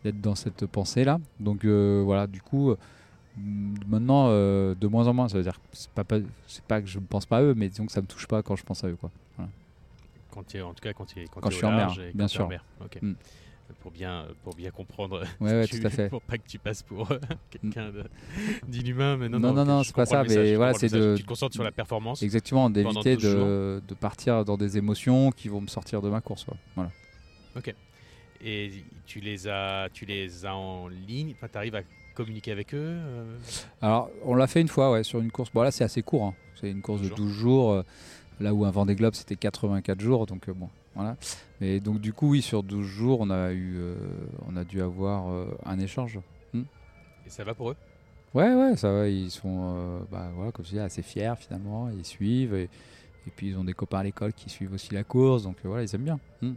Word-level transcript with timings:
être 0.05 0.21
dans 0.21 0.37
cette 0.37 0.65
pensée 0.67 1.05
là 1.05 1.21
donc 1.39 1.67
voilà 1.67 2.27
du 2.27 2.41
coup 2.41 2.75
maintenant 3.37 4.29
de 4.31 4.87
moins 4.87 5.07
en 5.07 5.13
moins 5.13 5.29
ça 5.29 5.37
veut 5.37 5.45
dire 5.45 5.61
c'est 5.73 5.91
pas, 5.91 6.05
c'est 6.47 6.65
pas 6.65 6.81
que 6.81 6.89
je 6.89 6.99
ne 6.99 7.05
pense 7.05 7.27
pas 7.27 7.39
à 7.39 7.43
eux 7.43 7.55
mais 7.55 7.69
disons 7.69 7.85
que 7.85 7.93
ça 7.93 8.01
me 8.01 8.07
touche 8.07 8.27
pas 8.27 8.43
quand 8.43 8.57
je 8.57 8.65
pense 8.65 8.83
à 8.85 8.89
eux 8.89 8.97
quoi 8.97 9.11
voilà. 9.37 9.51
Quand 10.31 10.47
tu 10.47 10.61
en 10.61 10.75
tout 10.75 10.83
cas, 10.83 10.93
quand, 10.93 11.07
tu 11.07 11.25
quand, 11.33 11.41
quand 11.41 11.51
je 11.51 11.57
suis 11.57 11.67
en 11.67 11.73
mer, 11.73 11.95
bien 12.15 12.29
sûr. 12.29 12.49
Mm. 13.03 13.15
Pour 13.81 13.93
bien, 13.93 14.27
pour 14.43 14.55
bien 14.57 14.71
comprendre. 14.71 15.23
Ouais, 15.41 15.53
ouais, 15.53 15.67
tout 15.67 15.79
à 15.85 15.91
fait. 15.91 16.09
Pour 16.09 16.23
pas 16.23 16.39
que 16.39 16.47
tu 16.47 16.59
passes 16.59 16.83
pour 16.83 17.11
euh, 17.13 17.19
quelqu'un 17.51 17.93
d'inhumain. 18.67 19.17
Mais 19.17 19.29
non, 19.29 19.39
non, 19.39 19.53
non, 19.53 19.65
non 19.65 19.83
c'est 19.85 19.95
pas 19.95 20.07
ça. 20.07 20.25
Mais 20.25 20.57
voilà, 20.57 20.75
c'est 20.75 20.93
de. 20.93 21.15
Tu 21.17 21.23
te 21.23 21.29
concentres 21.29 21.55
sur 21.55 21.65
la 21.65 21.73
performance. 21.73 22.23
Exactement, 22.23 22.69
d'éviter 22.69 23.17
de, 23.17 23.81
de, 23.87 23.95
partir 23.95 24.45
dans 24.45 24.57
des 24.57 24.77
émotions 24.77 25.31
qui 25.31 25.49
vont 25.49 25.61
me 25.61 25.69
sortir 25.69 26.03
de 26.03 26.09
ma 26.09 26.21
course. 26.21 26.47
Voilà. 26.75 26.91
Ok. 27.57 27.75
Et 28.43 28.71
tu 29.07 29.21
les 29.21 29.49
as, 29.49 29.89
tu 29.93 30.07
les 30.07 30.47
as 30.47 30.55
en 30.55 30.89
ligne? 30.89 31.35
Enfin, 31.37 31.49
tu 31.51 31.59
arrives 31.59 31.75
à 31.75 31.83
communiquer 32.15 32.53
avec 32.53 32.75
eux 32.75 32.97
euh? 32.99 33.39
Alors, 33.83 34.11
on 34.25 34.35
l'a 34.35 34.47
fait 34.47 34.61
une 34.61 34.69
fois, 34.69 34.93
ouais, 34.93 35.05
sur 35.05 35.21
une 35.21 35.31
course. 35.31 35.51
Bon, 35.53 35.63
là, 35.63 35.71
c'est 35.71 35.85
assez 35.85 36.03
court. 36.03 36.25
Hein. 36.25 36.35
C'est 36.55 36.71
une 36.71 36.83
course 36.83 37.03
de 37.03 37.09
12 37.09 37.33
jours. 37.33 37.73
Euh, 37.73 37.83
là 38.41 38.55
où 38.55 38.65
un 38.65 38.71
Vendée 38.71 38.95
Globe 38.95 39.15
c'était 39.15 39.37
84 39.37 40.01
jours, 40.01 40.27
donc 40.27 40.49
euh, 40.49 40.55
bon, 40.55 40.69
voilà. 40.95 41.17
Mais 41.61 41.81
donc 41.81 42.01
du 42.01 42.13
coup, 42.13 42.31
oui, 42.31 42.43
sur 42.43 42.63
12 42.63 42.85
jours, 42.85 43.21
on 43.21 43.31
a 43.31 43.53
eu, 43.53 43.77
euh, 43.77 43.95
on 44.49 44.57
a 44.57 44.65
dû 44.65 44.83
avoir 44.83 45.31
euh, 45.31 45.47
un 45.65 45.79
échange. 45.79 46.19
Hmm. 46.53 46.63
Et 47.27 47.31
ça 47.31 47.45
va 47.45 47.55
pour 47.55 47.71
eux? 47.71 47.77
Ouais, 48.35 48.55
ouais, 48.55 48.77
ça 48.77 48.91
va. 48.93 49.09
Ils 49.09 49.31
sont, 49.31 50.07
bah, 50.11 50.31
voilà, 50.35 50.53
comme 50.53 50.65
je 50.65 50.71
dis, 50.71 50.79
assez 50.79 51.03
fiers 51.03 51.35
finalement. 51.39 51.91
Ils 51.91 52.05
suivent 52.05 52.55
et, 52.55 52.69
puis 53.37 53.49
ils 53.49 53.57
ont 53.57 53.65
des 53.65 53.75
copains 53.75 53.99
à 53.99 54.03
l'école 54.03 54.33
qui 54.33 54.49
suivent 54.49 54.73
aussi 54.73 54.95
la 54.95 55.05
course, 55.05 55.43
donc 55.43 55.57
voilà, 55.65 55.83
ils 55.83 55.95
aiment 55.95 56.05
bien. 56.05 56.21
Hmm. 56.41 56.55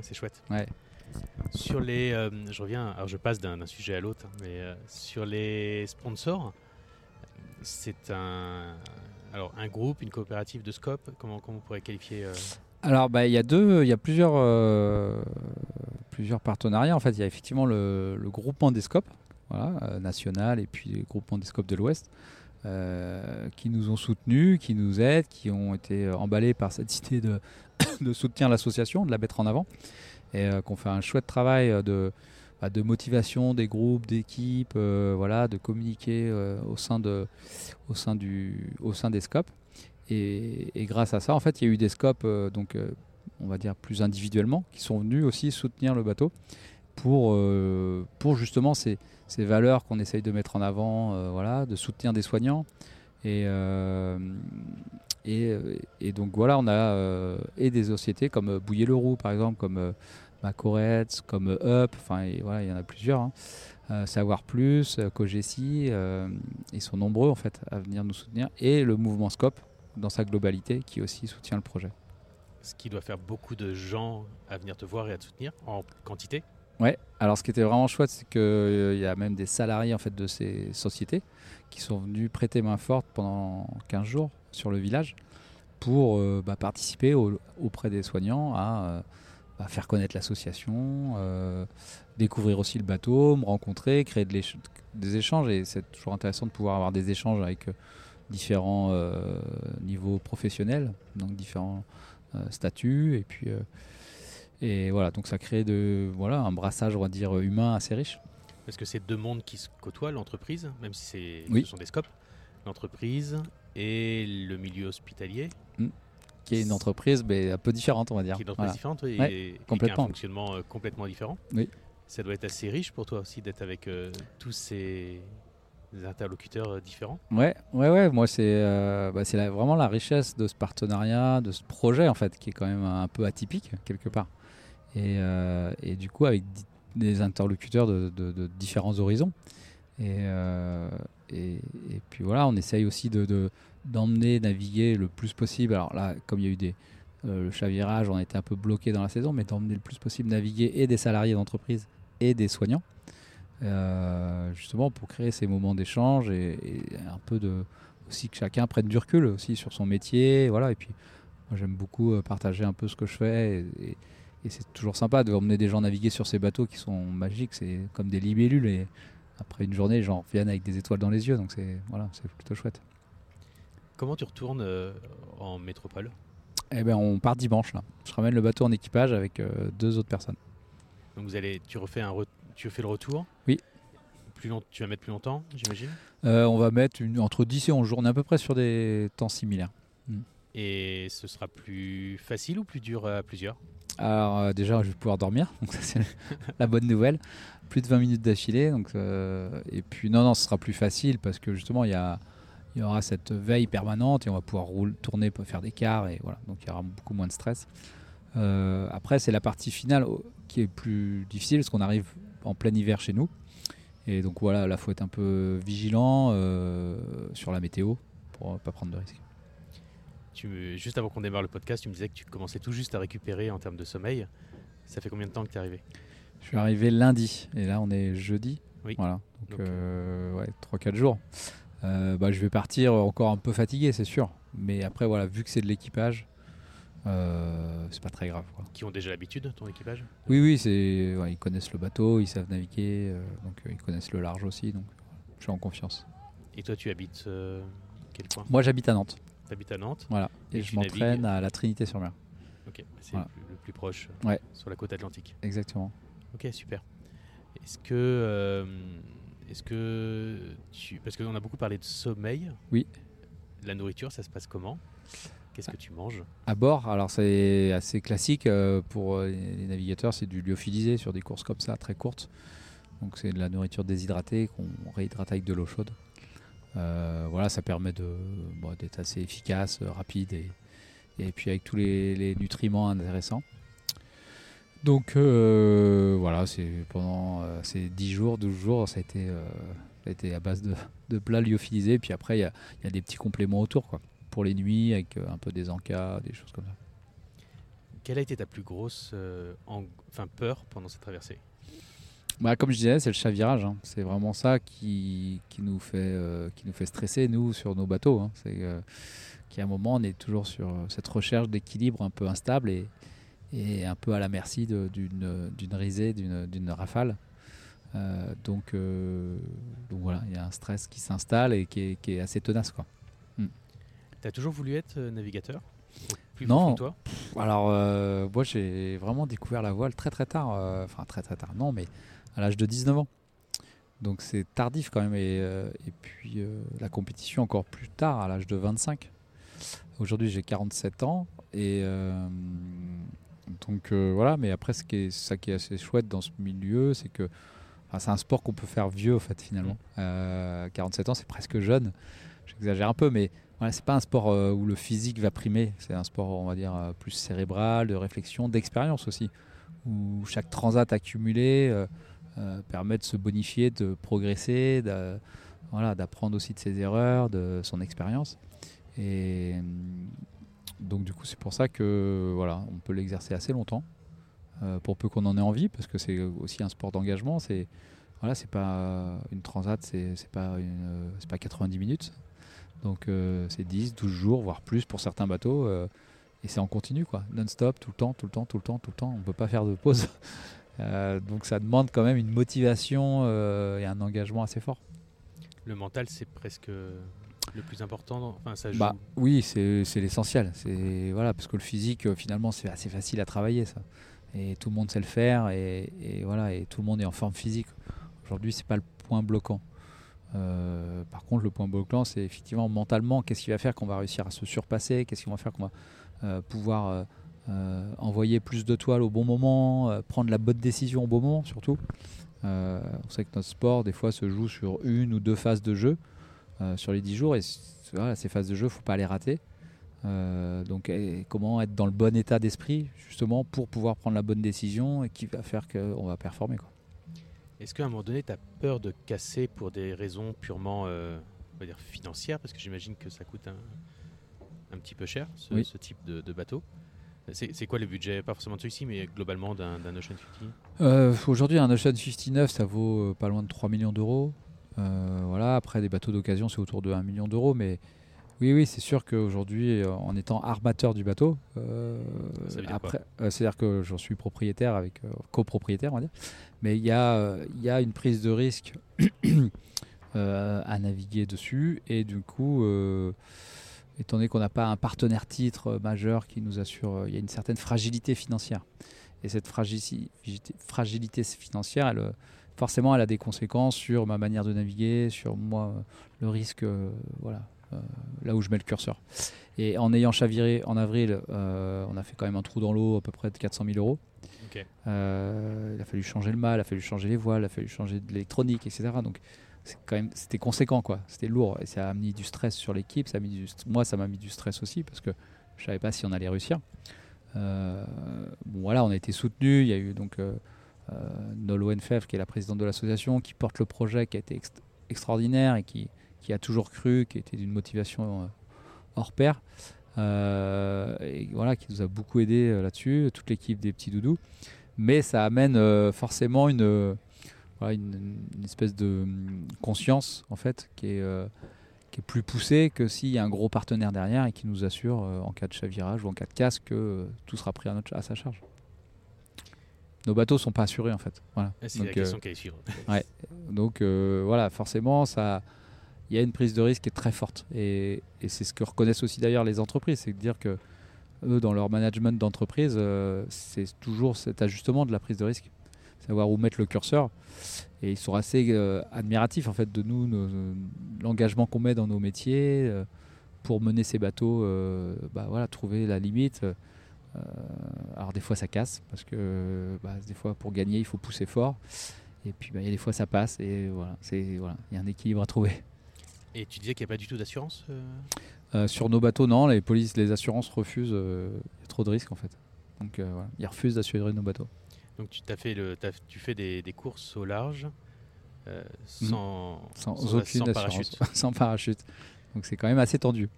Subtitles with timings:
[0.00, 0.42] c'est chouette.
[0.50, 0.66] Ouais.
[1.54, 2.10] Sur les,
[2.50, 6.52] je reviens, alors je passe d'un sujet à l'autre, hein, mais sur les sponsors,
[7.62, 8.76] c'est un,
[9.36, 12.32] alors, un groupe, une coopérative de scope, comment, comment on qualifier euh
[12.82, 15.20] Alors, bah, il y a deux, il y a plusieurs, euh,
[16.10, 16.96] plusieurs partenariats.
[16.96, 19.10] En fait, il y a effectivement le, groupement des scopes,
[19.50, 22.10] voilà, euh, national, et puis le groupement des scopes de l'Ouest,
[23.56, 27.38] qui nous ont soutenus, qui nous aident, qui ont été emballés par cette idée de,
[28.00, 29.66] de soutenir l'association, de la mettre en avant,
[30.32, 32.10] et qu'on fait un chouette travail de
[32.60, 37.26] bah, de motivation des groupes, d'équipes, euh, voilà, de communiquer euh, au, sein de,
[37.90, 39.50] au, sein du, au sein des scopes.
[40.08, 42.78] Et, grâce à ça, en fait, il y a eu des scopes, euh, donc,
[43.40, 46.32] on va dire plus individuellement, qui sont venus aussi soutenir le bateau
[46.94, 47.38] pour,
[48.18, 52.22] pour justement ces, ces valeurs qu'on essaye de mettre en avant, voilà, de soutenir des
[52.22, 52.64] soignants.
[53.22, 53.44] Et,
[55.26, 59.92] et, donc voilà, on a et des sociétés comme Bouiller le Roux, par exemple, comme
[60.42, 63.20] Macorets, comme Up, enfin voilà, il y en a plusieurs.
[63.20, 63.32] Hein.
[63.90, 66.28] Euh, Savoir Plus, euh, Cogessi, euh,
[66.72, 69.60] ils sont nombreux en fait à venir nous soutenir, et le mouvement Scope
[69.96, 71.90] dans sa globalité qui aussi soutient le projet.
[72.62, 75.52] Ce qui doit faire beaucoup de gens à venir te voir et à te soutenir
[75.66, 76.42] en quantité.
[76.80, 79.98] Ouais, alors ce qui était vraiment chouette, c'est qu'il y a même des salariés en
[79.98, 81.22] fait de ces sociétés
[81.70, 85.14] qui sont venus prêter main forte pendant 15 jours sur le village
[85.80, 89.04] pour bah, participer auprès des soignants à
[89.58, 91.16] bah, faire connaître l'association,
[92.18, 95.48] découvrir aussi le bateau, me rencontrer, créer des échanges.
[95.48, 97.66] Et c'est toujours intéressant de pouvoir avoir des échanges avec
[98.30, 98.92] différents
[99.80, 101.84] niveaux professionnels, donc différents
[102.50, 103.16] statuts.
[103.18, 103.48] Et puis,
[104.62, 108.18] et voilà, donc ça crée de, voilà, un brassage, on va dire, humain assez riche.
[108.64, 111.62] Parce que c'est deux mondes qui se côtoient, l'entreprise, même si oui.
[111.62, 112.08] ce sont des scopes,
[112.66, 113.36] l'entreprise
[113.76, 115.50] et le milieu hospitalier.
[115.78, 115.88] Mm.
[116.46, 118.36] Qui est une entreprise mais un peu différente, on va dire.
[118.36, 119.94] Qui est une entreprise différente, oui, et, complètement.
[119.94, 121.36] qui a un fonctionnement euh, complètement différent.
[121.52, 121.68] Oui.
[122.06, 125.20] Ça doit être assez riche pour toi aussi d'être avec euh, tous ces
[126.04, 127.18] interlocuteurs euh, différents.
[127.30, 128.08] Ouais, ouais, ouais.
[128.10, 128.62] Moi, c'est
[129.12, 132.52] bah, c'est vraiment la richesse de ce partenariat, de ce projet en fait, qui est
[132.52, 134.28] quand même un peu atypique quelque part.
[134.94, 135.18] Et,
[135.82, 136.42] et du coup, avec
[136.96, 139.32] des interlocuteurs de, différents horizons.
[140.00, 140.88] Euh,
[141.30, 141.60] et,
[142.10, 143.50] puis voilà, on essaye aussi de,
[143.84, 145.74] d'emmener, naviguer le plus possible.
[145.74, 146.74] Alors là, comme il y a eu des,
[147.24, 149.98] euh, le chavirage, on été un peu bloqué dans la saison, mais d'emmener le plus
[149.98, 151.88] possible naviguer et des salariés d'entreprise
[152.20, 152.82] et des soignants,
[153.62, 156.58] euh, justement pour créer ces moments d'échange et,
[157.12, 157.40] un peu
[158.08, 160.72] aussi que chacun prenne du recul aussi sur son métier, voilà.
[160.72, 160.90] Et puis
[161.50, 163.96] moi j'aime beaucoup partager un peu ce que je fais et,
[164.48, 167.52] c'est toujours sympa de emmener des gens naviguer sur ces bateaux qui sont magiques.
[167.52, 168.86] C'est comme des libellules.
[169.40, 171.36] Après une journée, les gens reviennent avec des étoiles dans les yeux.
[171.36, 172.80] Donc c'est voilà, c'est plutôt chouette.
[173.96, 174.92] Comment tu retournes euh,
[175.38, 176.10] en métropole?
[176.70, 177.82] Eh ben, on part dimanche là.
[178.04, 180.36] Je ramène le bateau en équipage avec euh, deux autres personnes.
[181.16, 182.12] Donc vous allez, tu refais un,
[182.54, 183.24] tu fais le retour?
[183.48, 183.58] Oui.
[184.34, 185.88] Plus long, tu vas mettre plus longtemps, j'imagine?
[186.24, 187.98] Euh, on va mettre une, entre 10 et 11 jours.
[187.98, 189.70] On est à peu près sur des temps similaires.
[190.08, 190.20] Hmm.
[190.54, 193.56] Et ce sera plus facile ou plus dur à plusieurs?
[193.96, 196.00] Alors déjà, je vais pouvoir dormir, donc ça c'est
[196.58, 197.18] la bonne nouvelle.
[197.68, 201.38] Plus de 20 minutes d'affilée, euh, et puis non non, ce sera plus facile parce
[201.38, 202.16] que justement il y
[202.74, 206.08] il y aura cette veille permanente et on va pouvoir rouler, tourner, faire des quarts
[206.08, 207.66] et voilà, donc il y aura beaucoup moins de stress.
[208.36, 210.04] Euh, après, c'est la partie finale
[210.46, 212.12] qui est plus difficile parce qu'on arrive
[212.44, 213.30] en plein hiver chez nous
[214.06, 216.32] et donc voilà, là faut être un peu vigilant
[217.32, 217.94] sur la météo
[218.32, 219.20] pour pas prendre de risques
[220.76, 222.98] juste avant qu'on démarre le podcast, tu me disais que tu commençais tout juste à
[222.98, 224.26] récupérer en termes de sommeil.
[224.84, 225.80] Ça fait combien de temps que tu es arrivé?
[226.42, 228.60] Je suis arrivé lundi et là on est jeudi.
[228.84, 228.94] Oui.
[228.98, 229.20] Voilà,
[229.50, 231.18] donc, euh, ouais, 3-4 jours.
[231.84, 234.30] Euh, bah, je vais partir encore un peu fatigué, c'est sûr.
[234.56, 236.26] Mais après, voilà, vu que c'est de l'équipage,
[237.06, 238.44] euh, c'est pas très grave.
[238.72, 240.04] Qui ont déjà l'habitude, ton équipage?
[240.28, 243.12] Oui, oui, c'est, ils connaissent le bateau, ils savent naviguer,
[243.44, 244.84] donc ils connaissent le large aussi, donc
[245.38, 246.06] je suis en confiance.
[246.56, 247.28] Et toi, tu habites
[248.14, 248.44] quel coin?
[248.48, 249.16] Moi, j'habite à Nantes.
[249.48, 250.30] T'habites à Nantes Voilà.
[250.52, 252.12] Et, je m'entraîne à la Trinité-sur-Mer.
[252.66, 253.22] Ok, c'est le,
[253.62, 254.40] plus proche ouais.
[254.52, 255.36] sur la côte atlantique.
[255.42, 255.92] Exactement.
[256.36, 256.84] Ok, super.
[257.62, 258.66] Est-ce que, euh,
[259.50, 260.38] est-ce que
[260.70, 262.52] tu, parce qu'on a beaucoup parlé de sommeil.
[262.70, 262.86] Oui.
[263.64, 264.78] La nourriture, ça se passe comment?
[265.54, 266.22] Qu'est-ce que tu manges?
[266.46, 271.14] À bord, alors c'est assez classique euh, pour euh, les navigateurs, c'est du lyophilisé sur
[271.14, 272.28] des courses comme ça, très courtes.
[273.00, 275.90] Donc c'est de la nourriture déshydratée qu'on réhydrate avec de l'eau chaude.
[276.76, 280.50] Euh, voilà, ça permet d'être assez efficace, rapide et,
[281.18, 283.42] et puis avec tous les, nutriments intéressants.
[284.86, 289.28] Donc euh, voilà, c'est pendant ces 10 jours, 12 jours, ça a été,
[290.06, 290.74] a été à base de,
[291.10, 291.98] de plats lyophilisés.
[291.98, 292.52] Puis après, il y a,
[292.84, 296.20] y a, des petits compléments autour, quoi, pour les nuits, avec un peu des encas,
[296.20, 297.44] des choses comme ça.
[298.04, 299.12] Quelle a été ta plus grosse
[299.66, 301.38] enfin, peur pendant cette traversée?
[302.40, 303.64] Bah, comme je disais, c'est le chavirage.
[303.64, 303.76] Hein.
[303.82, 307.86] C'est vraiment ça qui, qui, nous fait, euh, qui nous fait stresser, nous, sur nos
[307.86, 308.20] bateaux.
[308.20, 308.30] Hein.
[308.34, 308.80] C'est euh,
[309.48, 312.86] qu'à un moment, on est toujours sur cette recherche d'équilibre un peu instable et,
[313.52, 317.16] et un peu à la merci d'une risée, d'une rafale.
[317.94, 318.74] Euh, donc,
[319.90, 322.40] donc voilà, il y a un stress qui s'installe et qui est, qui est, assez
[322.40, 322.70] tenace.
[322.72, 322.84] Quoi.
[323.38, 323.46] Hmm.
[324.20, 325.62] Tu as toujours voulu être navigateur?
[326.34, 326.94] Plus non, toi?
[327.36, 327.70] Alors
[328.30, 330.48] moi j'ai vraiment découvert la voile très très tard,
[330.84, 331.86] enfin très très tard, non mais
[332.36, 333.06] à l'âge de 19 ans.
[334.02, 335.14] Donc c'est tardif quand même.
[335.14, 339.10] Et, euh, et puis euh, la compétition encore plus tard, à l'âge de 25.
[339.98, 341.26] Aujourd'hui j'ai 47 ans.
[341.52, 341.82] Et
[343.48, 346.30] euh, donc voilà, mais après ce qui est, ça qui est assez chouette dans ce
[346.38, 347.28] milieu, c'est que
[347.98, 349.76] c'est un sport qu'on peut faire vieux en fait finalement.
[349.96, 351.10] 47 mmh.
[351.10, 351.92] ans c'est presque jeune.
[352.46, 355.72] J'exagère un peu, mais voilà, c'est pas un sport où le physique va primer.
[355.78, 359.30] C'est un sport, on va dire, plus cérébral, de réflexion, d'expérience aussi.
[359.86, 361.72] Où chaque transat accumulé
[362.38, 364.82] euh, permet de se bonifier, de progresser,
[365.72, 368.38] voilà, d'apprendre aussi de ses erreurs, de son expérience.
[368.98, 369.62] Et euh,
[370.80, 373.82] donc du coup, c'est pour ça que voilà, on peut l'exercer assez longtemps,
[374.62, 377.38] euh, pour peu qu'on en ait envie, parce que c'est aussi un sport d'engagement.
[377.38, 377.66] C'est
[378.20, 380.56] voilà, c'est pas une transat, c'est pas
[381.18, 382.12] c'est pas 90 minutes.
[382.82, 383.08] Donc
[383.48, 385.68] c'est 10, 12 jours, voire plus pour certains bateaux.
[385.68, 388.78] et c'est en continu, quoi, non-stop, tout le temps, tout le temps, tout le temps,
[388.78, 389.14] tout le temps.
[389.16, 390.08] On peut pas faire de pause.
[390.78, 393.26] donc ça demande quand même une motivation
[393.78, 394.78] et un engagement assez fort.
[395.64, 396.70] Le mental, c'est presque
[397.56, 400.52] le plus important enfin, ça bah, Oui, c'est l'essentiel.
[401.12, 403.64] Voilà, parce que le physique, finalement, c'est assez facile à travailler.
[403.64, 403.82] Ça.
[404.34, 405.48] Et tout le monde sait le faire.
[405.48, 407.66] Et, voilà, et tout le monde est en forme physique.
[408.24, 409.60] Aujourd'hui, c'est pas le point bloquant.
[410.34, 413.98] Euh, par contre, le point bloquant, c'est effectivement mentalement, qu'est-ce qui va faire qu'on va
[413.98, 415.70] réussir à se surpasser, qu'est-ce qui va faire qu'on va
[416.24, 417.06] euh, pouvoir
[417.48, 421.44] euh, envoyer plus de toiles au bon moment, prendre la bonne décision au bon moment
[421.44, 421.78] surtout.
[422.42, 425.74] on sait que notre sport, des fois, se joue sur une ou deux phases de
[425.74, 425.96] jeu
[426.76, 429.38] sur les 10 jours, et ces phases de jeu, faut pas les rater.
[430.04, 430.90] donc,
[431.28, 435.10] comment être dans le bon état d'esprit, justement, pour pouvoir prendre la bonne décision et
[435.10, 436.56] qui va faire qu'on va performer.
[437.58, 441.18] Est-ce qu'à un moment donné, tu as peur de casser pour des raisons purement euh,
[441.54, 442.38] on va dire financières?
[442.38, 446.62] Parce que j'imagine que ça coûte un, petit peu cher, ce, type de, bateau.
[447.32, 448.22] C'est quoi le budget?
[448.22, 450.50] Pas forcément de celui-ci, mais globalement d'un Ocean 50
[450.82, 454.32] euh, Aujourd'hui, un Ocean 59, ça vaut euh, pas loin de 3 millions d'euros.
[454.76, 457.54] Voilà, après, des bateaux d'occasion, c'est autour de 1 million d'euros.
[457.54, 457.78] Mais
[458.40, 461.38] oui, oui, c'est sûr qu'aujourd'hui, en étant armateur du bateau,
[462.68, 465.00] après, c'est-à-dire que j'en suis propriétaire avec
[465.30, 466.10] copropriétaire, on va dire.
[466.62, 468.74] Mais il y, a, y a une prise de risque
[470.16, 471.82] euh, à naviguer dessus.
[471.88, 473.12] Et du coup, euh,
[473.98, 477.20] étant donné qu'on n'a pas un partenaire titre majeur qui nous assure, il y a
[477.20, 478.64] une certaine fragilité financière.
[479.22, 480.10] Et cette fragilité,
[480.58, 482.12] fragilité financière, elle,
[482.56, 485.74] forcément, elle a des conséquences sur ma manière de naviguer, sur moi,
[486.20, 486.90] le risque, euh,
[487.20, 487.42] voilà,
[488.24, 489.00] là où je mets le curseur.
[489.58, 492.96] Et en ayant chaviré en avril, on a fait quand même un trou dans l'eau
[492.96, 493.98] à peu près de 400 000 euros.
[494.86, 497.48] Euh, il a fallu changer le mât, il a fallu changer les voiles, il a
[497.48, 498.90] fallu changer de l'électronique, etc.
[499.02, 499.20] Donc
[499.86, 501.00] quand même, c'était conséquent, quoi.
[501.08, 503.08] C'était lourd et ça a mis du stress sur l'équipe.
[503.08, 505.10] Ça a mis du, moi, ça m'a mis du stress aussi parce que
[505.56, 506.60] je savais pas si on allait réussir.
[507.34, 507.84] Euh,
[508.44, 509.62] bon, voilà, on a été soutenu.
[509.62, 510.34] Il y a eu donc euh,
[510.92, 514.20] euh Nolo Nfev, qui est la présidente de l'association, qui porte le projet, qui a
[514.20, 514.40] été
[514.90, 515.88] extraordinaire et qui,
[516.32, 518.28] a toujours cru, qui était d'une motivation
[518.96, 519.40] hors pair.
[519.98, 524.18] Euh, et voilà, qui nous a beaucoup aidé euh, là-dessus, toute l'équipe des petits doudous.
[524.76, 526.96] Mais ça amène euh, forcément une,
[528.44, 531.28] espèce de hum, conscience en fait qui est,
[532.06, 535.32] plus poussée que s'il y a un gros partenaire derrière et qui nous assure en
[535.32, 538.42] cas de chavirage ou en cas de casse que tout sera pris à sa charge
[540.06, 541.22] nos bateaux sont pas assurés en fait.
[541.34, 541.52] Voilà.
[541.60, 542.52] Ah, c'est la question qui est
[542.88, 543.04] ouais.
[543.50, 545.42] Donc voilà, forcément ça,
[546.10, 547.46] il y a une prise de risque qui est très forte.
[547.54, 550.58] Et, c'est ce que reconnaissent aussi d'ailleurs les entreprises, c'est de dire que
[551.24, 555.50] eux, dans leur management d'entreprise, euh, c'est toujours cet ajustement de la prise de risque,
[556.06, 557.10] savoir où mettre le curseur.
[557.82, 560.08] Et ils sont assez euh, admiratifs en fait de nous,
[561.02, 562.84] l'engagement qu'on met dans nos métiers euh,
[563.42, 564.40] pour mener ces bateaux,
[565.14, 566.44] bah, voilà, trouver la limite.
[567.96, 571.26] Alors des fois ça casse parce que bah, des fois pour gagner il faut pousser
[571.26, 571.56] fort.
[572.24, 574.76] Et puis bah, il y a des fois ça passe et voilà, c'est voilà, il
[574.76, 575.62] y a un équilibre à trouver.
[576.34, 577.82] Et tu disais qu'il n'y a pas du tout d'assurance euh?
[578.54, 579.46] Euh, Sur nos bateaux, non.
[579.46, 580.90] Les polices, les assurances refusent.
[580.92, 582.30] Euh, il y a trop de risques en fait.
[582.80, 584.48] Donc voilà, ils refusent d'assurer nos bateaux.
[584.98, 585.76] Donc tu, as fait le,
[586.08, 587.68] tu fais des, courses au large
[588.84, 590.98] sans, sans, aucune parachute.
[591.14, 591.84] sans parachute.
[592.34, 593.28] Donc c'est quand même assez tendu.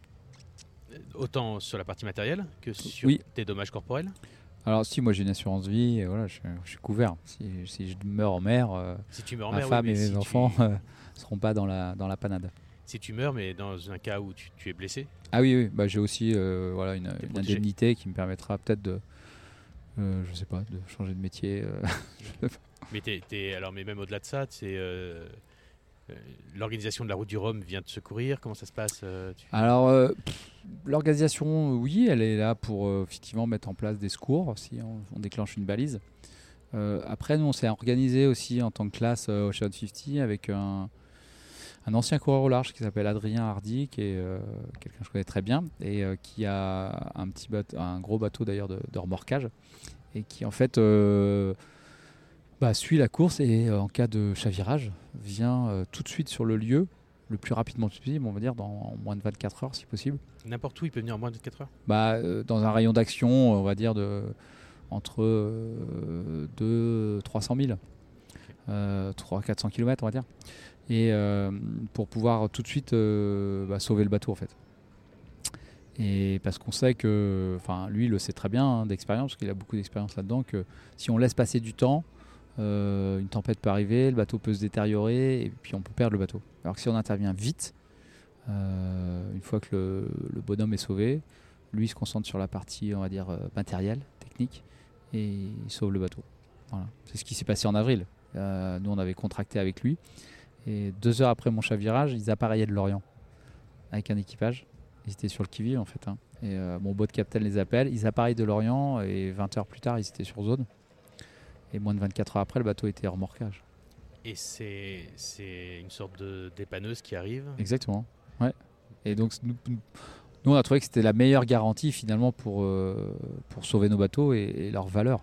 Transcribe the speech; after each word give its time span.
Autant 1.18 1.60
sur 1.60 1.76
la 1.78 1.84
partie 1.84 2.04
matérielle 2.04 2.46
que 2.60 2.72
sur 2.72 3.10
tes 3.34 3.44
dommages 3.44 3.70
corporels 3.70 4.10
alors 4.66 4.84
si 4.84 5.00
moi 5.00 5.14
j'ai 5.14 5.22
une 5.22 5.30
assurance 5.30 5.66
vie, 5.66 6.00
et 6.00 6.04
voilà, 6.04 6.26
je, 6.26 6.40
suis 6.66 6.76
couvert. 6.82 7.14
Si, 7.24 7.88
je 7.88 7.94
meurs 8.04 8.32
en 8.32 8.40
mer, 8.40 8.68
si 9.08 9.22
tu 9.22 9.34
meurs 9.34 9.48
en 9.48 9.52
ma 9.52 9.62
femme 9.62 9.86
et 9.86 9.94
mes 9.94 10.14
enfants 10.14 10.52
ne 10.58 10.76
seront 11.14 11.38
pas 11.38 11.54
dans 11.54 11.64
la, 11.64 11.94
dans 11.94 12.06
la 12.06 12.18
panade 12.18 12.50
si 12.88 12.98
tu 12.98 13.12
meurs, 13.12 13.34
mais 13.34 13.52
dans 13.52 13.90
un 13.90 13.98
cas 13.98 14.18
où 14.18 14.32
tu, 14.32 14.70
es 14.70 14.72
blessé 14.72 15.06
Ah 15.30 15.42
oui, 15.42 15.54
oui. 15.54 15.68
Bah, 15.70 15.86
j'ai 15.86 15.98
aussi 15.98 16.32
euh, 16.34 16.72
voilà, 16.74 16.96
une, 16.96 17.08
indemnité 17.36 17.94
qui 17.94 18.08
me 18.08 18.14
permettra 18.14 18.56
peut-être 18.56 18.80
de, 18.80 18.98
euh, 19.98 20.24
je 20.30 20.34
sais 20.34 20.46
pas, 20.46 20.62
de 20.70 20.80
changer 20.86 21.12
de 21.12 21.20
métier. 21.20 21.64
Euh, 22.42 22.48
mais, 22.92 23.02
es, 23.06 23.54
alors, 23.54 23.72
mais 23.72 23.84
même 23.84 23.98
au-delà 23.98 24.20
de 24.20 24.24
ça, 24.24 24.46
c'est 24.48 24.78
l'organisation 26.54 27.04
de 27.04 27.08
la 27.08 27.14
route 27.14 27.28
du 27.28 27.36
Rhum 27.36 27.60
vient 27.60 27.82
te 27.82 27.90
secourir 27.90 28.40
Comment 28.40 28.54
ça 28.54 28.66
se 28.66 28.72
passe 28.72 29.04
Alors, 29.52 30.12
l'organisation, 30.84 31.72
oui, 31.74 32.08
elle 32.10 32.22
est 32.22 32.36
là 32.36 32.54
pour 32.54 32.90
effectivement 33.02 33.46
mettre 33.46 33.68
en 33.68 33.74
place 33.74 33.98
des 33.98 34.08
secours 34.08 34.58
si 34.58 34.80
on, 34.82 35.18
déclenche 35.18 35.56
une 35.56 35.64
balise. 35.64 36.00
après, 36.72 37.38
nous, 37.38 37.46
on 37.46 37.52
s'est 37.52 37.68
organisé 37.68 38.26
aussi 38.26 38.62
en 38.62 38.70
tant 38.70 38.88
que 38.88 38.96
classe 38.96 39.28
Ocean 39.28 39.70
50 39.70 40.18
avec 40.20 40.50
un, 40.50 40.88
ancien 41.94 42.18
coureur 42.18 42.42
au 42.42 42.48
large 42.48 42.72
qui 42.72 42.82
s'appelle 42.82 43.06
Adrien 43.06 43.42
Hardy, 43.42 43.88
qui 43.88 44.02
est 44.02 44.16
euh, 44.16 44.38
quelqu'un 44.80 44.98
que 44.98 45.04
je 45.04 45.10
connais 45.10 45.24
très 45.24 45.42
bien 45.42 45.64
et 45.80 46.04
euh, 46.04 46.16
qui 46.22 46.44
a 46.46 47.10
un 47.14 47.28
petit 47.28 47.48
un 47.76 48.00
gros 48.00 48.18
bateau 48.18 48.44
d'ailleurs 48.44 48.68
de, 48.68 48.98
remorquage 48.98 49.48
et 50.14 50.22
qui 50.22 50.44
en 50.44 50.50
fait 50.50 50.78
euh, 50.78 51.54
bah, 52.60 52.74
suit 52.74 52.98
la 52.98 53.08
course 53.08 53.40
et 53.40 53.70
en 53.70 53.88
cas 53.88 54.06
de 54.06 54.34
chavirage 54.34 54.92
vient 55.22 55.84
tout 55.92 56.02
de 56.02 56.08
suite 56.08 56.28
sur 56.28 56.44
le 56.44 56.56
lieu 56.56 56.86
le 57.30 57.36
plus 57.36 57.52
rapidement 57.52 57.88
possible, 57.88 58.26
on 58.26 58.32
va 58.32 58.40
dire 58.40 58.54
dans 58.54 58.94
moins 59.04 59.14
de 59.14 59.20
24 59.20 59.64
heures 59.64 59.74
si 59.74 59.84
possible. 59.84 60.18
N'importe 60.46 60.80
où, 60.80 60.86
il 60.86 60.90
peut 60.90 61.00
venir 61.00 61.14
en 61.14 61.18
moins 61.18 61.30
de 61.30 61.36
24 61.36 61.60
heures? 61.62 61.68
Bah, 61.86 62.42
Dans 62.44 62.64
un 62.64 62.72
rayon 62.72 62.92
d'action, 62.92 63.52
on 63.52 63.62
va 63.62 63.74
dire 63.74 63.92
de, 63.94 64.22
entre 64.90 65.22
2 66.56 67.20
300 67.22 67.56
000. 67.56 67.78
300-400 68.68 69.70
km 69.70 70.04
on 70.04 70.06
va 70.06 70.10
dire 70.10 70.24
et 70.90 71.12
euh, 71.12 71.50
pour 71.92 72.08
pouvoir 72.08 72.48
tout 72.50 72.62
de 72.62 72.66
suite 72.66 72.92
euh, 72.92 73.66
bah, 73.66 73.78
sauver 73.78 74.04
le 74.04 74.10
bateau 74.10 74.32
en 74.32 74.34
fait. 74.34 74.54
Et 75.98 76.40
parce 76.44 76.58
qu'on 76.58 76.70
sait 76.70 76.94
que, 76.94 77.56
enfin 77.56 77.88
lui 77.88 78.04
il 78.04 78.10
le 78.10 78.18
sait 78.18 78.32
très 78.32 78.48
bien 78.48 78.64
hein, 78.64 78.86
d'expérience, 78.86 79.32
parce 79.32 79.38
qu'il 79.38 79.50
a 79.50 79.54
beaucoup 79.54 79.76
d'expérience 79.76 80.16
là-dedans, 80.16 80.42
que 80.42 80.64
si 80.96 81.10
on 81.10 81.18
laisse 81.18 81.34
passer 81.34 81.60
du 81.60 81.74
temps, 81.74 82.04
euh, 82.58 83.18
une 83.20 83.28
tempête 83.28 83.60
peut 83.60 83.70
arriver, 83.70 84.10
le 84.10 84.16
bateau 84.16 84.38
peut 84.38 84.52
se 84.52 84.60
détériorer 84.60 85.42
et 85.42 85.52
puis 85.62 85.74
on 85.74 85.80
peut 85.80 85.92
perdre 85.94 86.12
le 86.12 86.18
bateau. 86.18 86.40
Alors 86.64 86.74
que 86.74 86.80
si 86.80 86.88
on 86.88 86.96
intervient 86.96 87.32
vite, 87.32 87.74
une 88.48 89.42
fois 89.42 89.60
que 89.60 90.08
le, 90.32 90.40
bonhomme 90.40 90.72
est 90.72 90.78
sauvé, 90.78 91.20
Lui 91.74 91.86
se 91.86 91.94
concentre 91.94 92.26
sur 92.26 92.38
la 92.38 92.48
partie, 92.48 92.94
on 92.94 93.00
va 93.00 93.10
dire, 93.10 93.26
matérielle, 93.54 94.00
technique, 94.20 94.64
et 95.12 95.22
il 95.22 95.70
sauve 95.70 95.92
le 95.92 96.00
bateau. 96.00 96.22
Voilà. 96.70 96.86
C'est 97.04 97.18
ce 97.18 97.26
qui 97.26 97.34
s'est 97.34 97.44
passé 97.44 97.68
en 97.68 97.74
avril. 97.74 98.06
nous, 98.34 98.90
on 98.90 98.96
avait 98.96 99.12
contracté 99.12 99.58
avec 99.58 99.82
lui. 99.82 99.98
Et 100.66 100.92
deux 101.00 101.20
heures 101.20 101.28
après 101.28 101.50
mon 101.50 101.60
chavirage, 101.60 102.14
ils 102.14 102.30
appareillaient 102.30 102.66
de 102.66 102.72
Lorient 102.72 103.02
avec 103.92 104.10
un 104.10 104.16
équipage. 104.16 104.66
Ils 105.06 105.12
étaient 105.12 105.28
sur 105.28 105.42
le 105.42 105.48
qui 105.48 105.76
en 105.76 105.84
fait. 105.84 106.06
Hein. 106.08 106.18
Et 106.42 106.54
euh, 106.54 106.78
mon 106.78 106.92
boat 106.92 107.06
captain 107.06 107.38
les 107.38 107.58
appelle. 107.58 107.88
Ils 107.88 108.06
appareillent 108.06 108.34
de 108.34 108.44
Lorient 108.44 109.00
et 109.00 109.30
20 109.30 109.58
heures 109.58 109.66
plus 109.66 109.80
tard, 109.80 109.98
ils 109.98 110.06
étaient 110.06 110.24
sur 110.24 110.42
zone. 110.42 110.64
Et 111.72 111.78
moins 111.78 111.94
de 111.94 112.00
24 112.00 112.36
heures 112.36 112.42
après, 112.42 112.60
le 112.60 112.64
bateau 112.64 112.86
était 112.86 113.06
remorquage. 113.06 113.62
Et 114.24 114.34
c'est 114.34 115.80
une 115.80 115.90
sorte 115.90 116.18
de 116.18 116.50
dépanneuse 116.56 117.02
qui 117.02 117.16
arrive 117.16 117.46
Exactement. 117.58 118.04
Ouais. 118.40 118.52
Et 119.04 119.14
donc, 119.14 119.32
nous, 119.42 119.56
on 120.44 120.54
a 120.54 120.62
trouvé 120.62 120.80
que 120.80 120.86
c'était 120.86 121.02
la 121.02 121.12
meilleure 121.12 121.44
garantie 121.44 121.92
finalement 121.92 122.32
pour, 122.32 122.62
euh, 122.62 123.16
pour 123.48 123.64
sauver 123.64 123.88
nos 123.88 123.96
bateaux 123.96 124.32
et, 124.32 124.70
leur 124.70 124.88
valeur. 124.88 125.20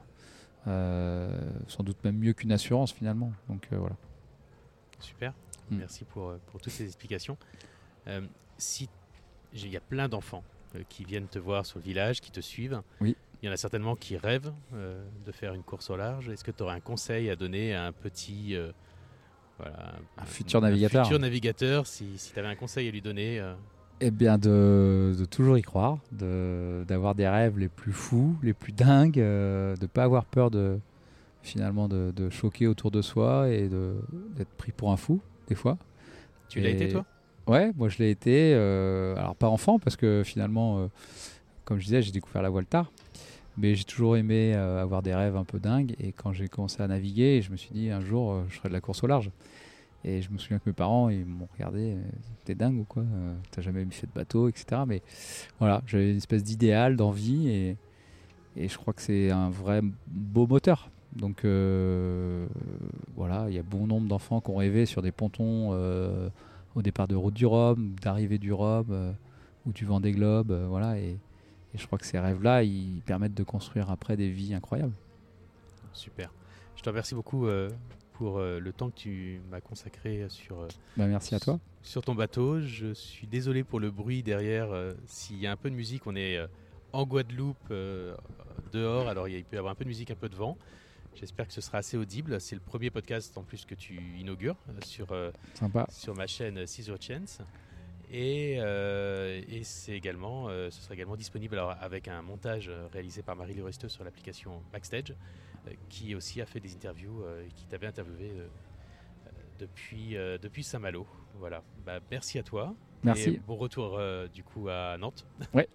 Euh, 0.68 1.30
sans 1.68 1.84
doute 1.84 2.04
même 2.04 2.18
mieux 2.18 2.34
qu'une 2.34 2.52
assurance 2.52 2.92
finalement. 2.92 3.32
Donc 3.50 3.68
voilà. 3.72 3.96
Super. 5.00 5.34
Mm. 5.70 5.78
Merci 5.78 6.06
pour, 6.06 6.34
pour 6.48 6.60
toutes 6.62 6.74
ces 6.74 6.86
explications. 6.86 7.38
si 8.58 8.90
il 9.64 9.72
y 9.72 9.78
a 9.78 9.82
plein 9.82 10.08
d'enfants 10.08 10.44
euh, 10.76 10.84
qui 10.90 11.06
viennent 11.06 11.28
te 11.28 11.40
voir 11.40 11.66
sur 11.66 11.80
le 11.80 11.84
village, 11.84 12.22
qui 12.22 12.32
te 12.32 12.42
suivent. 12.42 12.82
Oui. 13.02 13.16
Il 13.46 13.50
y 13.50 13.52
en 13.52 13.54
a 13.54 13.58
certainement 13.58 13.96
qui 13.96 14.18
rêvent 14.18 14.52
euh, 14.74 15.06
de 15.24 15.32
faire 15.32 15.54
une 15.54 15.62
course 15.62 15.92
au 15.92 15.96
large. 15.96 16.30
Est-ce 16.30 16.44
que 16.44 16.50
tu 16.50 16.64
aurais 16.64 16.74
un 16.74 16.80
conseil 16.80 17.30
à 17.30 17.36
donner 17.36 17.76
à 17.76 17.86
un 17.86 17.92
petit. 17.92 18.56
Euh, 18.56 18.72
un, 20.18 20.26
futur 20.26 20.62
navigateur. 20.62 21.06
futur 21.06 21.20
navigateur, 21.20 21.86
si, 21.86 22.08
tu 22.34 22.40
avais 22.40 22.48
un 22.48 22.56
conseil 22.56 22.88
à 22.88 22.92
lui 22.92 23.04
donner 23.04 23.40
Eh 24.02 24.10
bien, 24.10 24.40
de, 24.40 25.16
toujours 25.30 25.60
y 25.60 25.62
croire, 25.62 26.00
d'avoir 26.12 27.14
des 27.14 27.28
rêves 27.28 27.60
les 27.60 27.70
plus 27.70 27.94
fous, 27.94 28.36
les 28.42 28.54
plus 28.56 28.74
dingues, 28.74 29.20
de 29.20 29.76
ne 29.80 29.88
pas 29.88 30.04
avoir 30.04 30.26
peur 30.26 30.50
de 30.50 30.80
finalement 31.44 31.88
de, 31.88 32.30
choquer 32.32 32.66
autour 32.66 32.90
de 32.90 33.04
soi 33.04 33.50
et 33.50 33.70
d'être 34.36 34.54
pris 34.58 34.72
pour 34.72 34.92
un 34.92 34.98
fou, 34.98 35.22
des 35.48 35.56
fois. 35.56 35.78
Tu 36.50 36.60
l'as 36.62 36.70
été, 36.70 36.90
toi? 36.90 37.06
Ouais, 37.48 37.72
moi 37.76 37.90
je 37.90 38.00
l'ai 38.00 38.10
été. 38.10 38.54
Euh, 38.56 39.16
alors 39.18 39.36
pas 39.36 39.48
enfant 39.48 39.78
parce 39.80 39.96
que 39.96 40.24
finalement, 40.26 40.80
euh, 40.80 40.88
comme 41.64 41.80
je 41.80 41.86
disais, 41.86 42.02
j'ai 42.02 42.12
découvert 42.12 42.42
la 42.42 42.50
voile 42.50 42.66
tard. 42.66 42.92
Mais 43.58 43.76
j'ai 43.76 43.84
toujours 43.84 44.18
aimé 44.18 44.54
euh, 44.54 44.82
avoir 44.82 45.02
des 45.02 45.14
rêves 45.14 45.36
un 45.36 45.46
peu 45.46 45.60
dingues. 45.60 45.96
Et 46.00 46.12
quand 46.12 46.34
j'ai 46.34 46.48
commencé 46.48 46.82
à 46.82 46.88
naviguer, 46.88 47.42
je 47.42 47.52
me 47.52 47.58
suis 47.58 47.72
dit 47.72 47.90
un 47.90 48.02
jour 48.02 48.44
je 48.50 48.56
ferai 48.56 48.70
de 48.70 48.74
la 48.74 48.82
course 48.82 49.04
au 49.04 49.08
large. 49.08 49.32
Et 50.04 50.22
je 50.22 50.30
me 50.30 50.38
souviens 50.38 50.60
que 50.60 50.70
mes 50.70 50.74
parents 50.74 51.10
ils 51.10 51.26
m'ont 51.26 51.48
regardé, 51.54 51.96
t'es 52.44 52.54
dingue 52.54 52.80
ou 52.80 52.84
quoi 52.84 53.04
T'as 53.50 53.64
jamais 53.64 53.84
fait 53.90 54.06
de 54.06 54.12
bateau, 54.14 54.48
etc. 54.48 54.84
Mais 54.88 55.02
voilà, 55.58 55.82
j'avais 55.88 56.12
une 56.12 56.18
espèce 56.18 56.44
d'idéal, 56.44 56.96
d'envie. 56.96 57.50
Et, 57.50 57.78
et 58.56 58.68
je 58.68 58.78
crois 58.78 58.94
que 58.94 59.02
c'est 59.02 59.32
un 59.32 59.50
vrai 59.50 59.82
beau 60.06 60.46
moteur. 60.46 60.92
Donc 61.16 61.44
voilà, 63.16 63.46
il 63.48 63.56
y 63.56 63.60
a 63.60 63.64
bon 63.64 63.88
nombre 63.88 64.08
d'enfants 64.08 64.42
qui 64.42 64.52
ont 64.52 64.58
rêvé 64.58 64.86
sur 64.86 65.02
des 65.02 65.12
pontons 65.12 65.74
au 66.76 66.82
départ 66.82 67.08
de 67.08 67.16
Route 67.16 67.34
du 67.34 67.46
Rhum, 67.46 67.96
d'arrivée 68.02 68.38
du 68.38 68.54
Rhum 68.54 68.88
euh, 68.92 69.12
ou 69.66 69.72
du 69.72 69.86
Vendée 69.86 70.12
Globe, 70.12 70.52
euh, 70.52 70.68
voilà. 70.68 70.96
Je 71.78 71.86
crois 71.86 71.98
que 71.98 72.06
ces 72.06 72.20
rêves-là, 72.20 72.64
ils 72.64 73.02
permettent 73.06 73.34
de 73.34 73.44
construire 73.44 73.90
après 73.90 74.18
des 74.18 74.30
vies 74.30 74.54
incroyables. 74.54 74.94
Super. 75.94 76.32
Je 76.76 76.82
te 76.82 76.90
remercie 76.90 77.16
beaucoup 77.16 77.48
euh, 77.48 77.70
pour 78.14 78.40
le 78.40 78.72
temps 78.72 78.90
que 78.90 78.96
tu 78.96 79.42
m'as 79.50 79.62
consacré 79.62 80.26
sur. 80.30 80.68
Bah, 80.98 81.08
merci 81.08 81.36
à 81.36 81.40
toi. 81.40 81.60
Sur 81.82 82.02
ton 82.02 82.16
bateau. 82.16 82.62
Je 82.62 82.94
suis 82.94 83.28
désolé 83.28 83.64
pour 83.64 83.80
le 83.80 83.92
bruit 83.92 84.24
derrière. 84.24 84.70
S'il 85.06 85.40
y 85.40 85.48
a 85.48 85.52
un 85.52 85.58
peu 85.58 85.70
de 85.70 85.76
musique, 85.76 86.08
on 86.08 86.16
est 86.16 86.40
en 86.94 87.06
Guadeloupe 87.06 87.74
dehors, 88.72 89.08
alors 89.08 89.28
il 89.28 89.44
peut 89.44 89.56
y 89.56 89.60
avoir 89.60 89.74
un 89.74 89.76
peu 89.76 89.84
de 89.84 89.90
musique, 89.90 90.12
un 90.12 90.16
peu 90.16 90.30
de 90.30 90.36
vent. 90.36 90.58
J'espère 91.16 91.48
que 91.48 91.54
ce 91.54 91.62
sera 91.62 91.78
assez 91.78 91.96
audible. 91.96 92.42
C'est 92.42 92.56
le 92.56 92.62
premier 92.62 92.90
podcast 92.90 93.38
en 93.38 93.44
plus 93.44 93.66
que 93.66 93.74
tu 93.74 94.02
inaugures 94.20 94.58
euh, 94.70 94.74
sur, 94.84 95.12
euh, 95.12 95.32
sur 95.90 96.14
ma 96.14 96.28
chaîne 96.28 96.68
Scissor 96.68 96.98
Chance. 97.00 97.40
Et, 98.18 98.56
euh, 98.60 99.42
et 99.50 99.66
c'est 99.66 99.92
également, 99.92 100.48
ce 100.48 100.82
sera 100.82 100.94
également 100.94 101.18
disponible 101.18 101.56
alors, 101.56 101.76
avec 101.82 102.08
un 102.08 102.22
montage 102.22 102.72
réalisé 102.94 103.22
par 103.22 103.36
Marie 103.36 103.54
Luresteux 103.54 103.90
sur 103.90 104.06
l'application 104.06 104.62
Backstage, 104.72 105.14
qui 105.90 106.16
aussi 106.16 106.42
a 106.42 106.46
fait 106.46 106.62
des 106.62 106.74
interviews 106.74 107.26
et 107.46 107.50
qui 107.54 107.66
t'avait 107.66 107.88
interviewé 107.88 108.32
depuis, 109.60 110.16
depuis 110.42 110.64
Saint-Malo. 110.64 111.06
Voilà. 111.40 111.62
Bah, 111.86 112.00
merci 112.10 112.40
à 112.40 112.44
toi. 112.44 112.74
Merci. 113.04 113.42
bon 113.46 113.58
retour 113.58 114.00
du 114.34 114.46
coup 114.46 114.70
à 114.70 114.98
Nantes. 114.98 115.28
Ouais. 115.54 115.68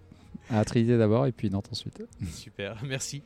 À 0.48 0.64
Trinité 0.64 0.96
d'abord 0.96 1.26
et 1.26 1.32
puis 1.32 1.50
Nantes 1.50 1.68
ensuite. 1.70 2.02
Super. 2.26 2.82
Merci. 2.84 3.22